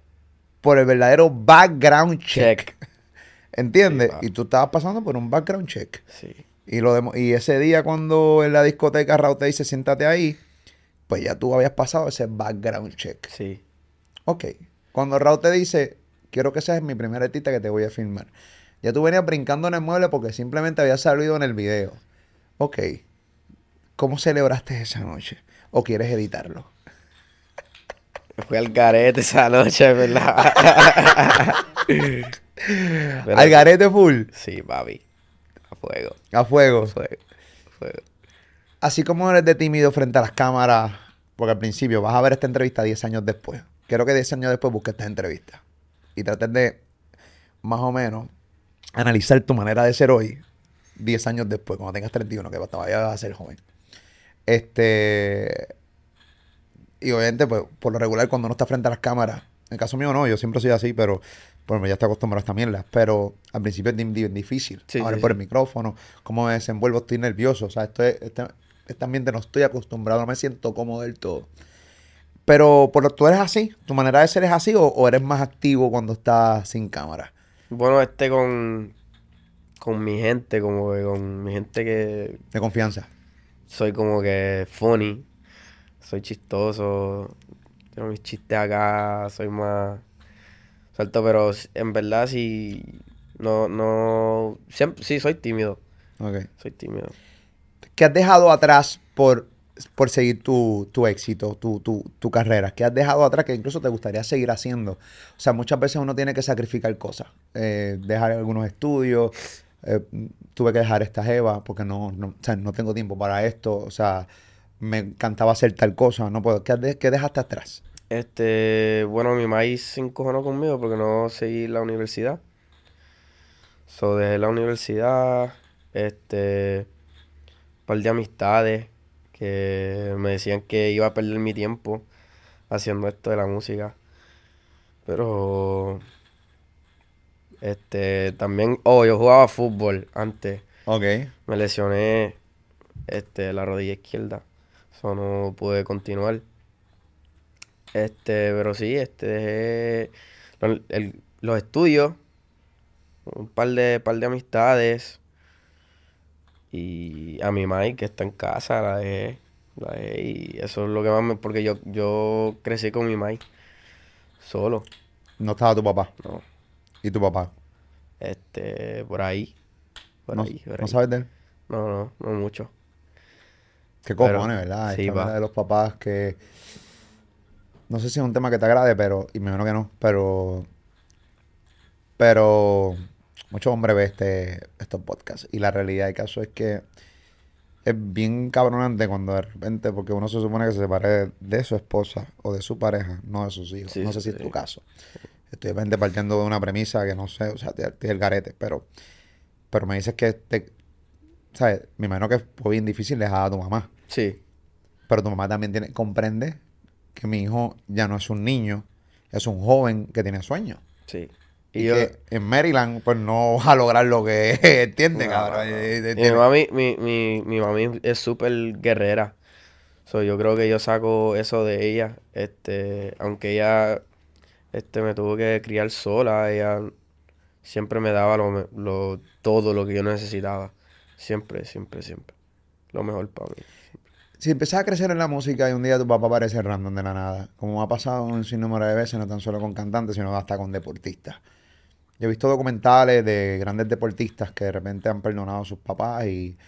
[0.61, 2.59] por el verdadero background check.
[2.59, 2.89] Check.
[3.53, 4.11] ¿Entiendes?
[4.21, 6.03] Sí, y tú estabas pasando por un background check.
[6.09, 6.35] Sí.
[6.67, 10.39] Y, lo y ese día cuando en la discoteca Raúl te dice siéntate ahí,
[11.07, 13.27] pues ya tú habías pasado ese background check.
[13.29, 13.63] Sí.
[14.25, 14.47] Ok.
[14.93, 15.99] Cuando Raúl te dice,
[16.31, 18.27] quiero que seas mi primer artista que te voy a filmar.
[18.83, 21.93] Ya tú venías brincando en el mueble porque simplemente había salido en el video.
[22.59, 22.79] Ok.
[23.97, 25.39] ¿Cómo celebraste esa noche?
[25.71, 26.71] ¿O quieres editarlo?
[28.49, 30.53] Fui al garete esa noche, ¿verdad?
[33.37, 34.25] Al garete full.
[34.33, 35.03] Sí, papi.
[35.85, 36.17] A fuego.
[36.33, 36.87] A fuego.
[36.87, 37.17] Fuego.
[37.79, 38.03] fuego.
[38.81, 40.93] Así como eres de tímido frente a las cámaras,
[41.37, 43.63] porque al principio vas a ver esta entrevista 10 años después.
[43.87, 45.63] Quiero que 10 años después busques esta entrevista
[46.15, 46.81] y trates de,
[47.63, 48.29] más o menos,
[48.93, 50.39] analizar tu manera de ser hoy,
[50.97, 53.57] 10 años después, cuando tengas 31, que todavía vas a ser joven.
[54.47, 55.69] Este.
[57.01, 59.79] Y obviamente, pues, por lo regular, cuando uno está frente a las cámaras, en el
[59.79, 61.21] caso mío no, yo siempre soy así, pero
[61.67, 62.85] pues ya estoy acostumbrado a esta mierda.
[62.91, 64.83] Pero al principio es di- di- difícil.
[64.87, 65.33] Sí, Ahora sí, por sí.
[65.33, 67.67] el micrófono, cómo me desenvuelvo, estoy nervioso.
[67.67, 68.45] O sea, esto es, este,
[68.87, 71.49] este ambiente no estoy acostumbrado, no me siento cómodo del todo.
[72.45, 75.23] Pero por lo, tú eres así, tu manera de ser es así, o, o eres
[75.23, 77.33] más activo cuando estás sin cámara.
[77.71, 78.93] Bueno, este con,
[79.79, 83.09] con mi gente, como que con mi gente que De confianza.
[83.67, 85.25] soy como que funny,
[86.01, 87.35] soy chistoso,
[87.95, 89.99] tengo mis chistes acá, soy más
[90.95, 92.83] suelto, pero en verdad sí,
[93.39, 95.79] no, no, siempre, sí, soy tímido,
[96.19, 96.47] Ok.
[96.57, 97.09] soy tímido.
[97.95, 99.49] ¿Qué has dejado atrás por,
[99.95, 102.73] por seguir tu, tu éxito, tu, tu, tu carrera?
[102.73, 104.93] ¿Qué has dejado atrás que incluso te gustaría seguir haciendo?
[104.93, 104.99] O
[105.41, 107.29] sea, muchas veces uno tiene que sacrificar cosas.
[107.55, 109.31] Eh, dejar algunos estudios.
[109.85, 110.01] eh,
[110.55, 113.77] tuve que dejar esta jeva porque no, no, o sea, no tengo tiempo para esto.
[113.77, 114.27] O sea,
[114.81, 116.31] me encantaba hacer tal cosa.
[116.31, 116.65] No puedo.
[116.65, 117.83] ¿Qué, de- qué dejaste atrás?
[118.11, 122.41] Este, bueno, mi maíz se encojonó conmigo porque no seguí la universidad.
[123.87, 125.55] So, dejé la universidad,
[125.93, 126.87] este,
[127.81, 128.87] un par de amistades
[129.33, 132.03] que me decían que iba a perder mi tiempo
[132.69, 133.95] haciendo esto de la música.
[135.07, 136.01] Pero,
[137.61, 140.63] este, también, oh, yo jugaba fútbol antes.
[140.87, 141.05] Ok.
[141.47, 142.37] Me lesioné,
[143.07, 144.43] este, la rodilla izquierda.
[145.01, 146.41] So, no pude continuar.
[147.95, 150.11] Este, pero sí, este,
[150.89, 152.15] el- los estudios,
[153.25, 155.21] un par de, par de amistades
[156.73, 159.39] y a mi Mike que está en casa, la dejé,
[159.77, 163.17] la dejé y eso es lo que más me, porque yo, yo crecí con mi
[163.17, 163.45] Mike
[164.41, 164.85] solo,
[165.39, 166.11] No estaba tu papá.
[166.25, 166.43] no,
[167.03, 167.53] ¿Y tu papá?
[168.21, 169.55] este, por ahí,
[170.27, 170.89] por no, ahí, por no ahí.
[170.89, 171.27] sabes de él.
[171.69, 172.71] No, no, no mucho.
[174.05, 174.95] Qué cojones, ¿verdad?
[174.95, 175.35] sí, Esta va.
[175.35, 176.37] de los papás que...
[177.95, 179.29] No sé si es un tema que te agrade, pero...
[179.35, 180.67] Y me imagino que no, pero...
[182.17, 182.97] Pero...
[183.51, 185.47] Muchos hombres ven este, estos podcasts.
[185.53, 186.83] Y la realidad del caso es que...
[187.85, 189.93] Es bien cabronante cuando de repente...
[189.93, 193.45] Porque uno se supone que se separe de su esposa o de su pareja, no
[193.45, 193.93] de sus hijos.
[193.93, 194.83] Sí, no sé sí, si es tu caso.
[195.53, 198.19] Estoy de repente partiendo de una premisa que no sé, o sea, te, te el
[198.19, 198.89] garete, pero...
[199.71, 200.73] Pero me dices que te...
[201.53, 201.83] ¿Sabes?
[201.97, 203.89] Me imagino que fue bien difícil dejar a tu mamá.
[204.09, 204.43] Sí,
[205.09, 206.64] Pero tu mamá también tiene, comprende
[207.15, 208.85] que mi hijo ya no es un niño,
[209.33, 210.79] es un joven que tiene sueños.
[211.07, 211.29] sí.
[211.73, 214.53] Y, Y yo, que en Maryland, pues no va a lograr lo que
[214.85, 215.71] entiende, No, cabrón.
[215.71, 215.77] no, no.
[215.77, 219.35] Eh, mi mami, mi, mi, mi mami es súper guerrera.
[220.07, 222.19] So, yo creo que yo saco eso de ella.
[222.35, 224.03] Este, aunque ella
[224.73, 226.81] este, me tuvo que criar sola, ella
[227.63, 230.73] siempre me daba lo, lo, todo lo que yo necesitaba.
[231.17, 232.35] Siempre, siempre, siempre.
[232.93, 233.63] Lo mejor para mí.
[234.45, 237.03] Si empiezas a crecer en la música y un día tu papá aparece random de
[237.03, 240.37] la nada, como ha pasado un sinnúmero de veces, no tan solo con cantantes, sino
[240.37, 241.37] hasta con deportistas.
[242.19, 246.27] Yo he visto documentales de grandes deportistas que de repente han perdonado a sus papás
[246.27, 246.59] y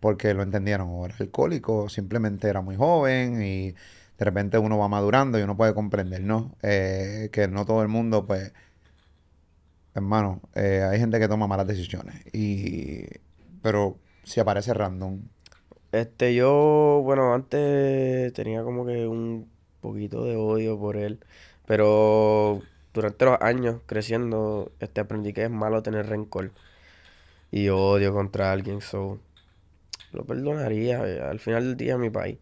[0.00, 4.88] porque lo entendieron, o era alcohólico, simplemente era muy joven y de repente uno va
[4.88, 6.56] madurando y uno puede comprender, ¿no?
[6.62, 8.52] Eh, que no todo el mundo, pues,
[9.94, 13.06] hermano, eh, hay gente que toma malas decisiones y,
[13.62, 15.20] pero si aparece random,
[15.94, 19.48] Este, yo, bueno, antes tenía como que un
[19.80, 21.20] poquito de odio por él,
[21.66, 26.50] pero durante los años creciendo, este, aprendí que es malo tener rencor
[27.52, 29.20] y odio contra alguien, so,
[30.12, 32.38] lo perdonaría, eh, al final del día mi país.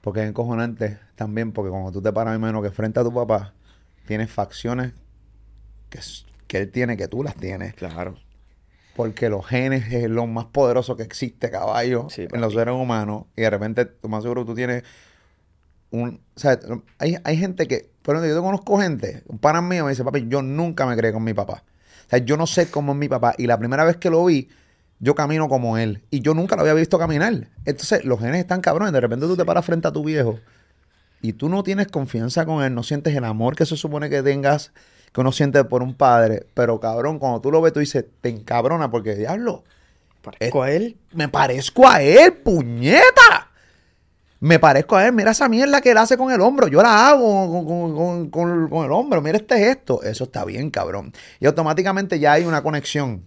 [0.00, 3.12] Porque es encojonante también, porque cuando tú te paras, me imagino que frente a tu
[3.12, 3.52] papá,
[4.06, 4.94] tienes facciones
[5.90, 6.00] que,
[6.46, 7.74] que él tiene, que tú las tienes.
[7.74, 8.16] Claro,
[8.96, 13.26] porque los genes es lo más poderoso que existe, caballo, Sí, en los seres humanos.
[13.36, 14.84] Y de repente, tú más seguro tú tienes
[15.90, 16.20] un...
[16.34, 16.58] O sea,
[16.98, 17.90] hay, hay gente que...
[18.02, 21.12] Pero yo te conozco gente, un pana mío me dice, papi, yo nunca me creé
[21.12, 21.62] con mi papá.
[22.06, 23.34] O sea, yo no sé cómo es mi papá.
[23.36, 24.48] Y la primera vez que lo vi,
[24.98, 26.02] yo camino como él.
[26.10, 27.48] Y yo nunca lo había visto caminar.
[27.66, 28.94] Entonces, los genes están cabrones.
[28.94, 30.38] De repente tú te paras frente a tu viejo
[31.20, 34.22] y tú no tienes confianza con él, no sientes el amor que se supone que
[34.22, 34.72] tengas,
[35.16, 36.46] que uno siente por un padre.
[36.52, 39.64] Pero cabrón, cuando tú lo ves, tú dices, te encabrona porque, diablo,
[40.20, 40.98] Parezco a él.
[41.14, 43.50] me parezco a él, puñeta.
[44.40, 46.68] Me parezco a él, mira esa mierda que él hace con el hombro.
[46.68, 49.22] Yo la hago con, con- con- con- con el hombro.
[49.22, 50.02] Mira este gesto.
[50.02, 51.14] Eso está bien, cabrón.
[51.40, 53.24] Y automáticamente ya hay una conexión.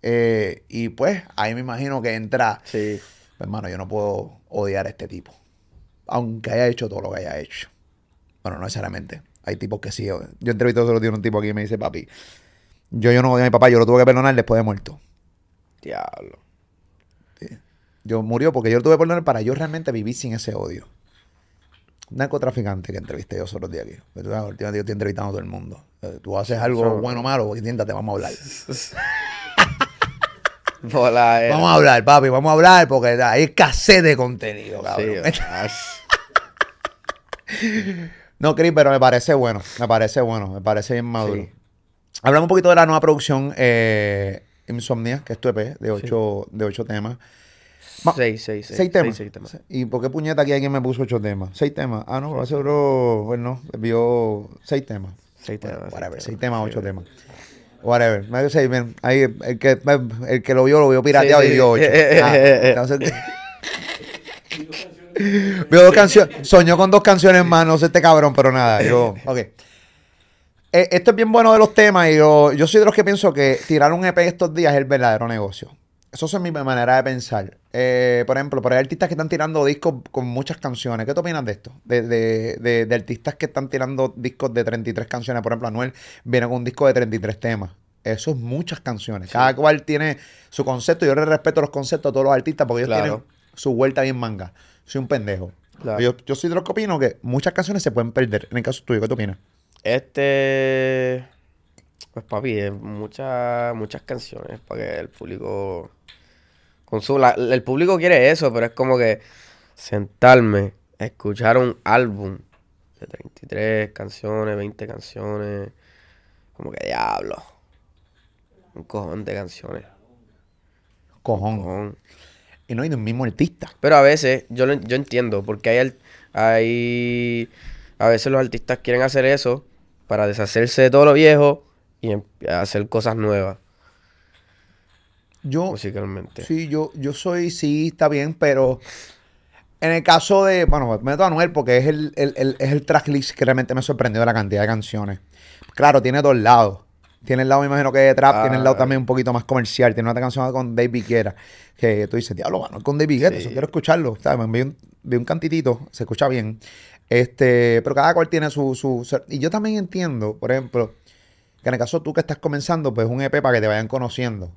[0.00, 2.98] Eh, y pues ahí me imagino que entra, Sí.
[3.38, 5.34] hermano, yo no puedo odiar a este tipo.
[6.06, 7.68] Aunque haya hecho todo lo que haya hecho.
[8.42, 9.20] Bueno, no necesariamente.
[9.44, 10.06] Hay tipos que sí.
[10.06, 10.20] Yo
[10.52, 12.06] entrevisté otro día a un tipo aquí y me dice, papi,
[12.90, 15.00] yo, yo no odio a mi papá, yo lo tuve que perdonar después de muerto.
[15.82, 16.38] Diablo.
[18.02, 20.88] Yo murió porque yo lo tuve que perdonar para yo realmente vivir sin ese odio.
[22.10, 23.92] Un narcotraficante que entrevisté yo solo de aquí.
[24.14, 25.84] Yo estoy entrevistando a todo el mundo.
[26.02, 28.32] Eh, Tú haces algo bueno o malo, siéntate, vamos a hablar.
[30.82, 31.50] Era.
[31.50, 35.24] Vamos a hablar, papi, vamos a hablar porque hay escasez de contenido, cabrón.
[35.30, 35.80] Sí, ash.
[38.40, 39.62] No, Chris, pero me parece bueno.
[39.78, 40.48] Me parece bueno.
[40.48, 41.42] Me parece bien maduro.
[41.42, 41.48] Sí.
[42.22, 46.46] Hablamos un poquito de la nueva producción eh, Insomnia, que es tu EP de ocho,
[46.50, 47.16] de ocho temas.
[48.02, 48.76] Ma- Seis, seis, seis.
[48.76, 49.16] Seis temas.
[49.16, 49.58] seis temas.
[49.68, 51.50] ¿Y por qué puñeta aquí alguien me puso ocho temas?
[51.52, 52.04] Seis temas.
[52.08, 55.12] Ah, no, pero seguro, bueno, vio seis temas.
[55.38, 55.92] Seis Bueno, temas.
[55.92, 57.04] whatever, seis temas, ocho temas.
[57.82, 58.28] Whatever.
[58.28, 59.78] Me dice, bien, ahí, el, que,
[60.28, 61.84] el que lo vio, lo vio pirateado Sí, y vio ocho.
[62.22, 63.12] Ah, entonces,
[65.70, 66.48] vio dos canciones.
[66.48, 68.82] Soñó con dos canciones más, no sé este cabrón, pero nada.
[68.82, 69.38] Yo, ok.
[70.72, 73.02] Eh, esto es bien bueno de los temas y yo, yo soy de los que
[73.02, 75.76] pienso que tirar un EP estos días es el verdadero negocio.
[76.12, 77.56] Eso es mi manera de pensar.
[77.72, 81.06] Eh, por ejemplo, por hay artistas que están tirando discos con muchas canciones.
[81.06, 81.72] ¿Qué tú opinas de esto?
[81.84, 85.40] De, de- de- de artistas que están tirando discos de 33 canciones.
[85.42, 85.92] Por ejemplo, Anuel
[86.24, 87.70] viene con un disco de 33 temas.
[88.02, 89.30] Eso es muchas canciones.
[89.30, 90.18] Cada cual tiene
[90.48, 91.04] su concepto.
[91.06, 93.02] Yo le respeto los conceptos a todos los artistas porque ellos Claro.
[93.04, 94.52] tienen su vuelta bien manga.
[94.90, 95.52] Soy un pendejo.
[95.80, 96.00] Claro.
[96.00, 98.48] Yo, yo soy de los que opino que muchas canciones se pueden perder.
[98.50, 99.38] En el caso tuyo, ¿qué tú opinas?
[99.84, 101.28] Este.
[102.12, 105.92] Pues papi, muchas, muchas canciones para que el público
[106.84, 107.30] consuma.
[107.30, 109.20] El público quiere eso, pero es como que
[109.76, 112.38] sentarme, escuchar un álbum
[112.98, 115.70] de 33 canciones, 20 canciones.
[116.52, 117.40] Como que diablo.
[118.74, 119.84] Un cojón de canciones.
[121.22, 121.58] Cojón.
[121.58, 121.98] cojón.
[122.70, 123.68] Y no hay de un mismo artista.
[123.80, 125.92] Pero a veces, yo, lo- yo entiendo, porque hay,
[126.32, 127.48] hay...
[127.98, 129.64] A veces los artistas quieren hacer eso
[130.06, 131.64] para deshacerse de todo lo viejo
[132.00, 133.58] y em- hacer cosas nuevas
[135.42, 136.44] Yo, musicalmente.
[136.44, 138.78] Sí, yo, yo soy, sí, está bien, pero
[139.80, 142.70] en el caso de, bueno, me meto a Anuel porque es el, el, el- es
[142.70, 145.18] el tracklist que realmente me sorprendió de la cantidad de canciones.
[145.74, 146.80] Claro, tiene dos lados.
[147.24, 148.78] Tiene el lado, me imagino que de trap, tiene el lado Ah.
[148.78, 149.92] también un poquito más comercial.
[149.94, 151.34] Tiene una canción con David Guetta,
[151.76, 153.42] que tú dices, diablo, Anuel con David Guetta, Sí.
[153.42, 154.16] eso quiero escucharlo.
[154.20, 154.46] ¿sabes?
[154.48, 156.58] Me vi un, vi un cantitito, se escucha bien.
[157.08, 160.94] Este, pero cada cual tiene su, su, su- Y yo también entiendo, por ejemplo,
[161.62, 163.88] que en el caso tú que estás comenzando, pues un EP para que te vayan
[163.88, 164.50] conociendo.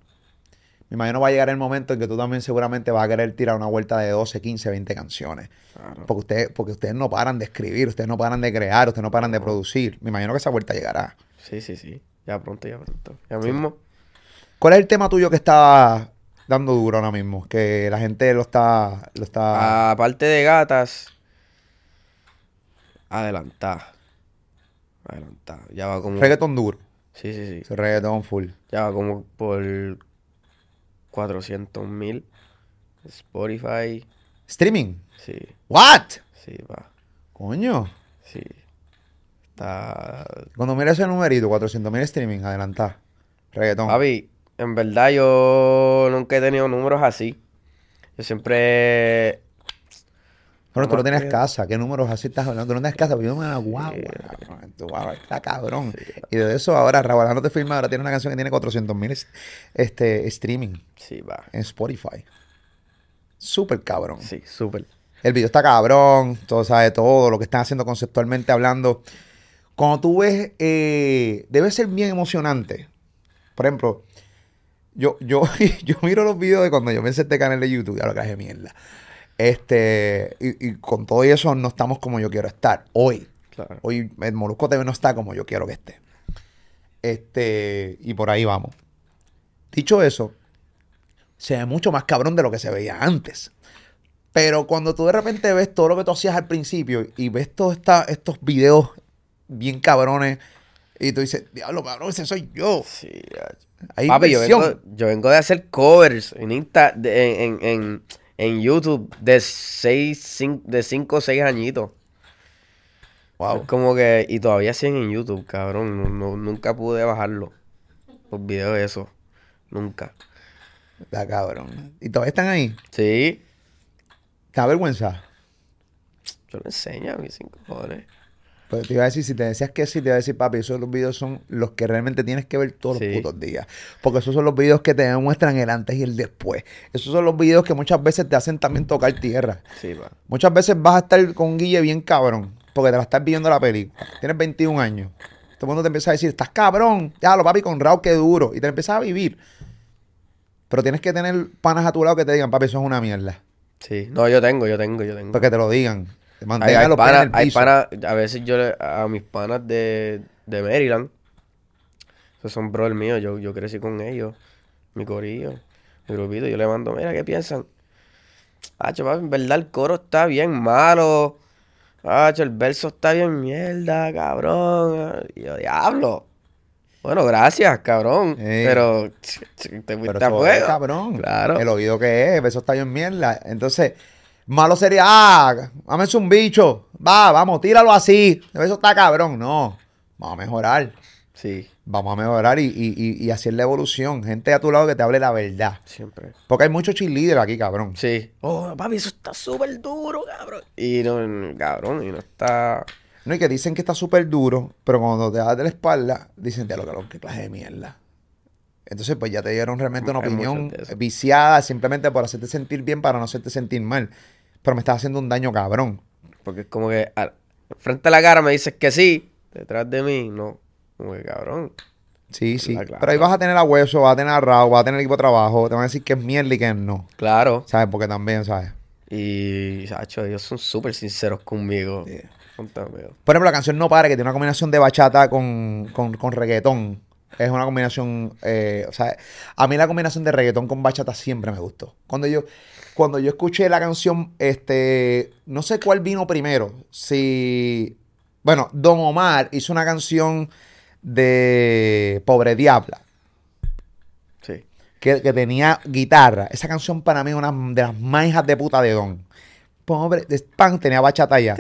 [0.90, 3.36] Me imagino va a llegar el momento en que tú también seguramente vas a querer
[3.36, 5.50] tirar una vuelta de 12, 15, 20 canciones.
[5.74, 6.06] Claro.
[6.06, 9.10] Porque, ustedes porque ustedes no paran de escribir, ustedes no paran de crear, ustedes no
[9.10, 9.98] paran de producir.
[10.02, 11.18] Me imagino que esa vuelta llegará.
[11.40, 12.00] Sí, sí, sí.
[12.26, 13.18] Ya pronto, ya pronto.
[13.30, 13.78] Ya mismo.
[14.60, 16.12] ¿Cuál es el tema tuyo que está
[16.48, 17.46] dando duro ahora mismo?
[17.48, 19.12] Que la gente lo está...
[19.16, 19.92] Lo está...
[19.92, 21.08] Aparte de gatas,
[23.10, 23.94] adelantar.
[25.06, 25.60] Adelantar.
[25.74, 26.20] Ya va como...
[26.20, 26.80] reggaeton duro.
[27.14, 27.76] Sí, sí, sí.
[27.76, 28.48] Reggaeton full.
[28.72, 29.98] Ya va como por
[31.12, 32.26] 400 mil.
[33.06, 34.06] Spotify.
[34.48, 34.96] Streaming.
[35.18, 36.04] Sí, What?
[36.46, 36.90] sí, va.
[37.34, 37.90] Coño.
[38.24, 38.42] Sí.
[39.54, 40.26] Está.
[40.58, 42.98] Cuando mira ese numerito, 400 mil streaming, adelantá.
[43.52, 43.88] Reggaeton.
[43.88, 47.40] Papi, en verdad yo nunca he tenido números así.
[48.18, 49.42] Yo siempre.
[50.74, 51.68] Bueno, tú no tienes casa.
[51.68, 52.74] ¿Qué números así estás hablando?
[52.74, 53.94] Tú no tienes casa, pero yo me la guagua.
[54.76, 55.94] Tu guagua está cabrón.
[56.32, 58.96] Y de eso ahora, Raúl no te firma, ahora tiene una canción que tiene 400
[58.96, 59.16] mil
[59.76, 61.44] este, streaming Sí, va.
[61.52, 62.26] en Spotify.
[63.38, 64.20] Súper cabrón.
[64.22, 64.86] Sí, súper.
[65.22, 69.04] El video está cabrón, todo sabe todo, lo que están haciendo conceptualmente hablando.
[69.76, 72.88] Cuando tú ves, eh, debe ser bien emocionante.
[73.56, 74.04] Por ejemplo,
[74.94, 75.44] yo, yo,
[75.84, 78.14] yo miro los videos de cuando yo me hice este canal de YouTube, ya lo
[78.14, 78.74] que es de mierda.
[79.38, 82.86] Este, y, y con todo eso no estamos como yo quiero estar.
[82.94, 83.78] Hoy, Claro.
[83.84, 86.00] hoy el Molusco TV no está como yo quiero que esté.
[87.02, 88.76] Este, y por ahí vamos.
[89.72, 90.34] Dicho eso,
[91.38, 93.52] se ve mucho más cabrón de lo que se veía antes.
[94.32, 97.54] Pero cuando tú de repente ves todo lo que tú hacías al principio y ves
[97.54, 98.90] todos estos videos
[99.48, 100.40] bien cabrones
[101.00, 102.84] y tú dices, diablo, cabrón, ese soy yo.
[102.86, 103.10] Sí.
[103.96, 108.04] Hay Papi, yo vengo, yo vengo de hacer covers en, Insta, de- en, en,
[108.38, 111.90] en, YouTube de 6 de cinco o 6 añitos.
[113.38, 113.62] Wow.
[113.64, 116.02] Es como que, y todavía siguen en YouTube, cabrón.
[116.02, 117.52] no- no- nunca pude bajarlo.
[118.32, 119.10] Los videos de eso.
[119.70, 120.14] Nunca.
[121.02, 121.94] Está cabrón.
[122.00, 122.76] Y todavía están ahí.
[122.92, 123.44] Sí,
[124.52, 125.24] ¿Te da vergüenza?
[126.50, 128.06] yo lo enseño a mis cinco cojones.
[128.78, 130.58] Pues te iba a decir, si te decías que sí, te iba a decir, papi,
[130.60, 133.06] esos los videos son los que realmente tienes que ver todos Sí.
[133.08, 133.68] los putos días.
[134.02, 136.64] Porque esos son los videos que te demuestran el antes y el después.
[136.94, 139.62] Esos son los videos que muchas veces te hacen también tocar tierra.
[139.82, 140.12] Sí, pa.
[140.28, 143.50] Muchas veces vas a estar con un Guille bien cabrón, porque te la estás viendo
[143.50, 144.06] la película.
[144.20, 145.12] Tienes 21 años.
[145.60, 148.12] Todo el mundo te empieza a decir, estás cabrón, ya lo papi con Raúl, qué
[148.14, 148.52] duro.
[148.54, 149.38] Y te empiezas a vivir.
[150.68, 153.00] Pero tienes que tener panas a tu lado que te digan, papi, eso es una
[153.00, 153.40] mierda.
[153.80, 154.08] Sí.
[154.12, 155.32] No, yo tengo, yo tengo, yo tengo.
[155.32, 156.08] Para que te lo digan.
[156.62, 161.10] Hay, hay el hay panas- a veces yo le- a mis panas de, de Maryland,
[162.40, 164.36] esos son brothers míos, yo, yo crecí con ellos,
[164.96, 165.54] mi corillo,
[166.08, 167.66] mi grupito, yo le mando, mira, ¿qué piensan?
[168.80, 171.38] Ah, en verdad el coro está bien malo,
[172.04, 176.26] ah, el verso está bien mierda, cabrón, y yo, diablo.
[177.04, 178.66] Bueno, gracias, cabrón, Ey.
[178.66, 179.12] pero
[179.86, 181.18] te fuiste a es, cabrón.
[181.18, 181.60] Claro.
[181.60, 183.38] El oído que es, eso está bien mierda.
[183.44, 183.94] Entonces,
[184.46, 186.88] malo sería, ah, dame un bicho.
[187.06, 188.42] Va, vamos, tíralo así.
[188.54, 189.38] Eso está cabrón.
[189.38, 189.78] No,
[190.18, 190.94] vamos a mejorar.
[191.34, 194.24] Sí, Vamos a mejorar y, y, y, y hacer la evolución.
[194.24, 195.80] Gente a tu lado que te hable la verdad.
[195.84, 196.32] siempre.
[196.48, 197.94] Porque hay muchos cheerleaders aquí, cabrón.
[197.98, 198.32] Sí.
[198.40, 200.62] Oh, papi, eso está súper duro, cabrón.
[200.78, 202.86] Y no, no, cabrón, y no está.
[203.26, 206.30] No, y que dicen que está súper duro, pero cuando te das de la espalda,
[206.38, 207.98] dicen, te lo que qué clase de mierda.
[208.86, 213.02] Entonces, pues ya te dieron realmente una Hay opinión viciada simplemente por hacerte sentir bien
[213.02, 214.10] para no hacerte sentir mal.
[214.62, 216.02] Pero me estás haciendo un daño cabrón.
[216.44, 217.34] Porque es como que al-
[217.78, 220.60] frente a la cara me dices que sí, detrás de mí, no.
[220.98, 221.72] Como que cabrón.
[222.32, 222.76] Sí, sí.
[222.76, 222.98] Claro.
[223.00, 225.00] Pero ahí vas a tener a Hueso, vas a tener a Raúl, vas a tener
[225.00, 227.08] equipo de trabajo, te van a decir que es mierda y que es no.
[227.16, 227.64] Claro.
[227.68, 227.88] ¿Sabes?
[227.92, 228.72] Porque también, ¿sabes?
[229.10, 232.06] Y, Sacho, ellos son súper sinceros conmigo.
[232.58, 233.16] Amigo.
[233.24, 236.32] Por ejemplo, la canción No Pare, que tiene una combinación de bachata con, con, con
[236.32, 237.02] reggaetón.
[237.40, 239.18] Es una combinación, eh, o sea,
[239.56, 241.96] a mí la combinación de reggaetón con bachata siempre me gustó.
[242.08, 242.44] Cuando yo,
[242.94, 246.74] cuando yo escuché la canción, este, no sé cuál vino primero.
[246.92, 247.98] Si,
[248.44, 250.50] bueno, Don Omar hizo una canción
[251.02, 253.02] de Pobre Diabla.
[254.42, 254.66] Sí.
[255.00, 256.48] que, que tenía guitarra.
[256.52, 259.26] Esa canción para mí es una de las más hijas de puta de Don.
[259.86, 261.58] Pobre, de pan tenía bachata ya.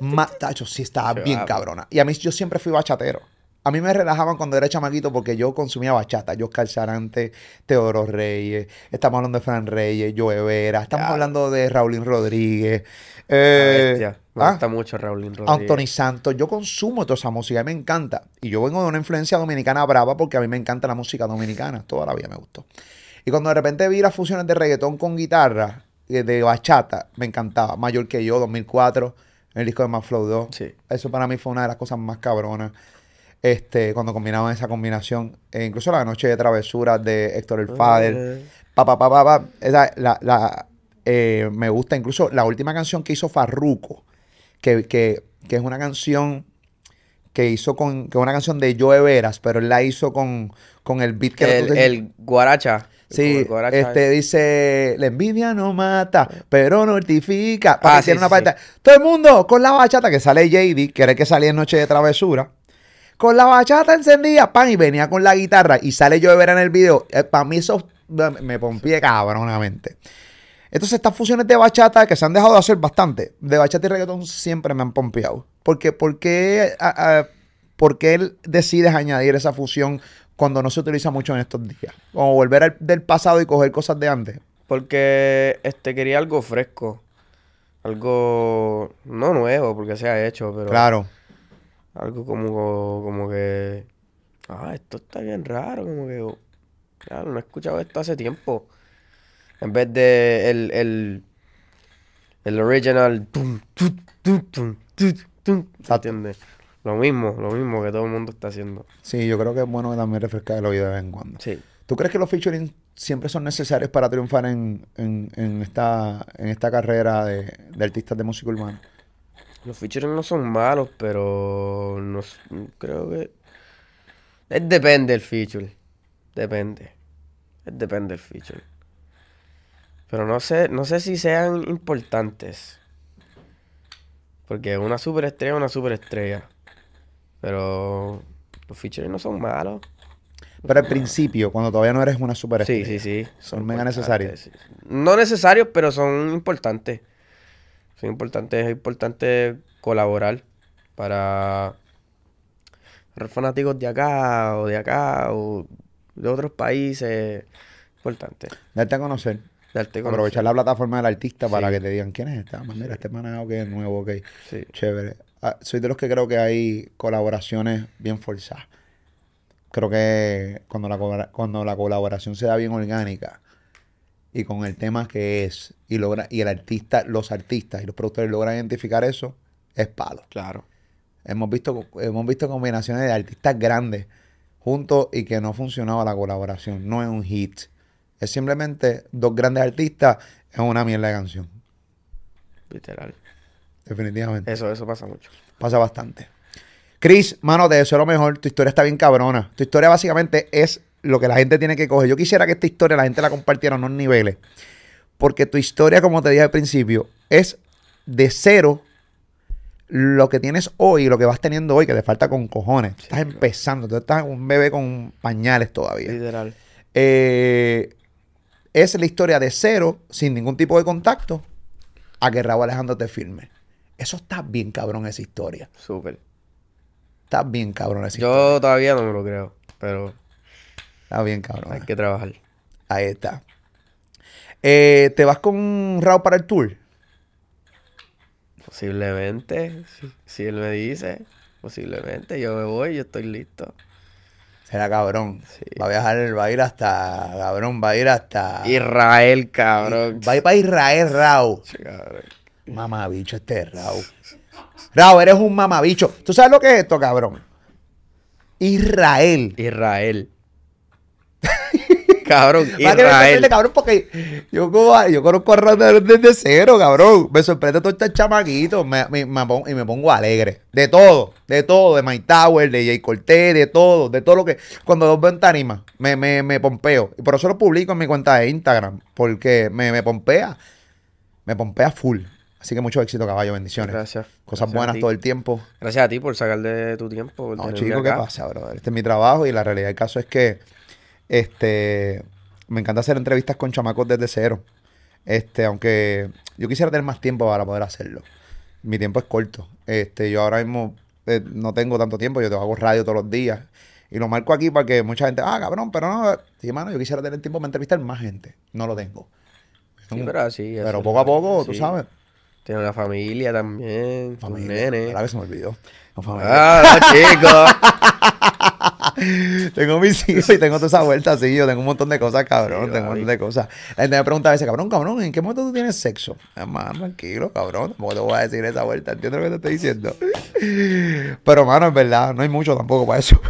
[0.00, 1.86] Ma- tacho, sí, estaba Se bien va, cabrona.
[1.90, 3.20] Y a mí yo siempre fui bachatero.
[3.66, 6.34] A mí me relajaban cuando era chamaquito porque yo consumía bachata.
[6.34, 7.32] Yo Sarante,
[7.66, 11.12] Teodoro Reyes, estamos hablando de Fran Reyes, Joe Vera, estamos Ya.
[11.12, 12.84] hablando de Raulín Rodríguez,
[13.26, 14.14] eh.
[14.36, 15.68] Me ah, gusta mucho Raulín Rodríguez.
[15.68, 16.36] Anthony Santos.
[16.36, 18.22] Yo consumo toda esa música y me encanta.
[18.40, 21.26] Y yo vengo de una influencia dominicana brava porque a mí me encanta la música
[21.26, 21.82] dominicana.
[21.84, 22.66] Toda la vida me gustó.
[23.24, 27.26] Y cuando de repente vi las fusiones de reggaetón con guitarra, eh, de bachata, me
[27.26, 27.74] encantaba.
[27.74, 29.16] Mayor que yo, 2004,
[29.54, 30.48] en el disco de Más Flow 2.
[30.52, 30.72] Sí.
[30.88, 32.70] Eso para mí fue una de las cosas más cabronas.
[33.42, 35.36] Este, cuando combinaban esa combinación.
[35.52, 38.14] E incluso la noche de travesuras de Héctor el Father.
[38.16, 39.44] Eh, Pa, pa, pa, pa, pa.
[39.60, 40.66] Esa, la, la,
[41.06, 44.04] eh, me gusta incluso la última canción que hizo Farruko,
[44.60, 46.44] que, que, que es una canción
[47.32, 50.52] que hizo con, que es una canción de Joe Veras, pero él la hizo con,
[50.82, 52.88] con el beat que el, el guaracha.
[53.08, 53.78] Sí, El guaracha.
[53.78, 57.78] este dice, la envidia no mata, pero mortifica.
[57.82, 61.02] Ah, sí, una sí, parte, todo el mundo con la bachata que sale JD, que
[61.02, 62.50] era el que salía en Noche de Travesura,
[63.16, 66.58] con la bachata encendida, pan, y venía con la guitarra, y sale yo ver en
[66.58, 67.06] el video.
[67.30, 67.86] para mí eso
[68.40, 69.96] me, pompié cabronamente.
[70.70, 73.90] Entonces, estas fusiones de bachata que se han dejado de hacer bastante, de bachata y
[73.90, 75.46] reggaetón, siempre me han pompeado.
[75.62, 77.26] Porque, ¿por qué, a- a-
[77.76, 80.00] por qué él decides añadir esa fusión
[80.34, 81.94] cuando no se utiliza mucho en estos días?
[82.12, 84.40] Como volver al- del pasado y coger cosas de antes.
[84.66, 87.02] Porque este quería algo fresco.
[87.84, 91.06] Algo no nuevo, porque se ha hecho, pero Claro.
[91.98, 93.86] Algo como, como que.
[94.48, 96.20] Ah, esto está bien raro, como que.
[96.20, 96.38] oh,
[96.98, 98.66] Claro, no he escuchado esto hace tiempo.
[99.60, 101.22] En vez de el, el,
[102.44, 103.26] el original.
[103.30, 106.08] tum, tum, tum, tum, tum, tum, Exacto.
[106.08, 106.38] ¿Entiendes?
[106.84, 108.86] Lo mismo, lo mismo que todo el mundo está haciendo.
[109.02, 111.40] Sí, yo creo que es bueno también refrescar el oído de vez en cuando.
[111.40, 111.58] Sí.
[111.86, 116.48] ¿Tú crees que los featuring siempre son necesarios para triunfar en, en- en esta, en
[116.48, 118.80] esta carrera de, de artistas de música urbana?
[119.66, 122.20] Los featuring no son malos, pero no
[122.78, 123.30] creo que
[124.48, 125.74] es- depende el feature.
[126.34, 126.92] Depende.
[127.64, 128.62] Depende del feature.
[130.08, 132.78] Pero no sé, no sé si sean importantes.
[134.46, 136.48] Porque una superestrella es una superestrella.
[137.40, 138.22] Pero
[138.68, 139.80] los features no son malos.
[140.64, 142.86] Pero al principio, cuando todavía no eres una Sí, superestrella.
[142.86, 143.28] sí, sí.
[143.40, 144.40] Son mega necesarios.
[144.40, 144.50] sí.
[144.88, 147.00] No necesarios, pero son importantes.
[147.96, 150.42] Son importantes, es importante colaborar
[150.94, 151.74] para
[153.16, 155.66] los fanáticos de acá o de acá o
[156.14, 157.44] de otros países.
[157.98, 158.48] Importante.
[158.74, 159.40] Darte a conocer.
[159.72, 160.44] Darte a Aprovechar conocer.
[160.44, 162.46] la plataforma del artista para que te digan quién es.
[162.52, 164.10] Ah, Mira, este manado que es nuevo, ok.
[164.48, 164.64] Sí.
[164.72, 165.16] Chévere.
[165.42, 168.64] Ah, soy de los que creo que hay colaboraciones bien forzadas.
[169.70, 173.40] Creo que cuando la, cuando la colaboración se da bien orgánica
[174.36, 177.94] y con el tema que es y logra y el artista, los artistas y los
[177.94, 179.34] productores logran identificar eso,
[179.74, 180.24] es palo.
[180.28, 180.66] Claro.
[181.24, 184.06] Hemos visto, hemos visto combinaciones de artistas grandes
[184.58, 186.86] juntos y que no funcionaba la colaboración.
[186.86, 187.62] No es un hit.
[188.20, 190.18] Es simplemente dos grandes artistas
[190.52, 191.48] en una mierda de canción.
[192.68, 193.14] Literal.
[193.86, 194.52] Definitivamente.
[194.52, 195.30] Eso, eso pasa mucho.
[195.58, 196.28] Pasa bastante.
[196.98, 198.36] Chris, mano, te deseo lo mejor.
[198.36, 199.50] Tu historia está bien cabrona.
[199.56, 202.08] Tu historia básicamente es lo que la gente tiene que coger.
[202.08, 204.36] Yo quisiera que esta historia la gente la compartiera en unos niveles.
[205.18, 207.58] Porque tu historia, como te dije al principio, es
[208.04, 208.82] de cero
[209.88, 212.92] lo que tienes hoy y lo que vas teniendo hoy, que te falta con cojones.
[212.92, 213.30] estás claro.
[213.30, 213.88] empezando.
[213.88, 216.10] Tú estás un bebé con pañales todavía.
[216.10, 216.54] Literal.
[216.94, 217.94] Eh,
[218.72, 221.42] es la historia de cero, sin ningún tipo de contacto,
[222.20, 223.50] a que Raúl Alejandro te firme.
[223.96, 225.70] Eso está bien cabrón, esa historia.
[225.76, 226.18] Súper.
[227.24, 228.36] Está bien cabrón esa historia.
[228.36, 229.54] Yo todavía no me lo creo.
[229.78, 230.12] Pero
[231.06, 231.72] Está bien cabrón.
[231.72, 232.32] hay que trabajar.
[232.88, 233.42] Ahí está.
[234.62, 236.76] Eh, ¿Te vas con Raúl para el tour?
[238.64, 239.84] Posiblemente.
[240.00, 241.22] Si, si él me dice.
[241.60, 242.40] Posiblemente.
[242.40, 243.72] Yo me voy, yo estoy listo.
[244.64, 245.42] Será cabrón.
[245.46, 245.64] Sí.
[245.80, 248.62] Va a viajar, va a ir hasta, cabrón, va a ir hasta...
[248.66, 250.20] Israel, cabrón.
[250.26, 251.60] Va a ir para Israel, Raúl.
[251.62, 252.22] Sí, cabrón.
[252.66, 254.04] Mamabicho este es Raúl.
[254.92, 256.12] Raúl, eres un mamabicho.
[256.24, 257.40] ¿Tú sabes lo que es esto, cabrón?
[258.58, 259.54] Israel.
[259.56, 260.30] Israel.
[262.26, 263.06] Cabrón, que Israel.
[263.10, 267.28] hacerle, cabrón, porque yo, como- yo conozco a Raúl desde cero, cabrón.
[267.32, 268.84] Me sorprende todo este chamaquito.
[268.84, 270.62] Me, me- me pon- y me pongo alegre.
[270.72, 271.96] De todo, de todo.
[271.96, 274.08] De My Tower, de Jay Cortés, de todo.
[274.08, 274.58] De todo lo que.
[274.84, 277.12] Cuando los veo en tarima, me, me, me pompeo.
[277.16, 279.00] Y por eso lo publico en mi cuenta de Instagram.
[279.14, 280.56] Porque me, me pompea.
[281.44, 282.20] Me pompea full.
[282.58, 283.52] Así que mucho éxito, caballo.
[283.52, 283.94] Bendiciones.
[283.94, 284.26] Gracias.
[284.44, 285.60] Cosas Gracias buenas todo el tiempo.
[285.80, 287.54] Gracias a ti por sacar de tu tiempo.
[287.54, 288.74] No, chico, ¿qué pasa, brother?
[288.74, 290.58] Este es mi trabajo y la realidad del caso es que
[291.28, 292.24] este
[292.68, 294.62] me encanta hacer entrevistas con chamacos desde cero.
[295.24, 298.22] Este, aunque yo quisiera tener más tiempo para poder hacerlo.
[298.82, 299.68] Mi tiempo es corto.
[299.86, 300.94] Este, yo ahora mismo
[301.26, 303.60] eh, no tengo tanto tiempo, yo te hago radio todos los días.
[304.10, 306.98] Y lo marco aquí para que mucha gente, ah, cabrón, pero no, sí, mano, yo
[306.98, 308.54] quisiera tener tiempo para entrevistar más gente.
[308.72, 309.28] No lo tengo.
[310.08, 310.76] Sí, pero así.
[310.76, 311.78] Pero poco a poco, tú sí.
[311.78, 312.06] sabes.
[312.62, 314.38] Tiene una familia también.
[314.38, 314.90] Familia.
[314.90, 315.06] nene.
[315.08, 315.76] Ahora que se me olvidó.
[316.16, 316.80] No, familia.
[316.80, 318.32] Ah, chico.
[319.74, 321.54] tengo mis hijos y tengo toda esa vuelta así.
[321.54, 322.86] Yo tengo un montón de cosas, cabrón.
[322.86, 323.68] Sí, tengo un montón de cosas.
[323.96, 326.36] La gente me pregunta a veces, cabrón, cabrón, ¿en qué momento tú tienes sexo?
[326.54, 327.90] Hermano, tranquilo, cabrón.
[327.90, 329.12] Tampoco te voy a decir esa vuelta.
[329.12, 330.16] ¿Entiendes lo que te estoy diciendo?
[331.44, 332.34] Pero, mano, es verdad.
[332.34, 333.40] No hay mucho tampoco para eso.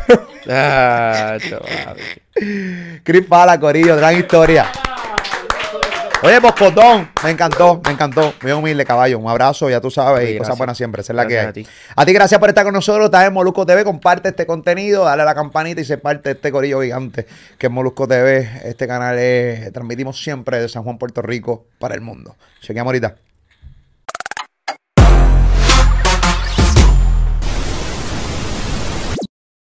[0.48, 1.36] Ah.
[3.02, 4.66] Chris Pala, Corillo, gran historia.
[6.22, 8.32] Oye, Boscotón, me encantó, me encantó.
[8.42, 9.18] Muy humilde, caballo.
[9.18, 11.02] Un abrazo, ya tú sabes, Sí, y cosas buenas siempre.
[11.02, 11.46] Esa es la que hay.
[11.46, 11.50] A
[11.94, 12.12] a ti.
[12.12, 13.04] gracias por estar con nosotros.
[13.04, 13.84] Estás en Molusco TV.
[13.84, 17.26] Comparte este contenido, dale a la campanita y se parte este corillo gigante
[17.58, 18.48] que es Molusco TV.
[18.64, 22.34] Este canal es, transmitimos siempre de San Juan, Puerto Rico, para el mundo.
[22.62, 23.25] Chequeamos ahorita.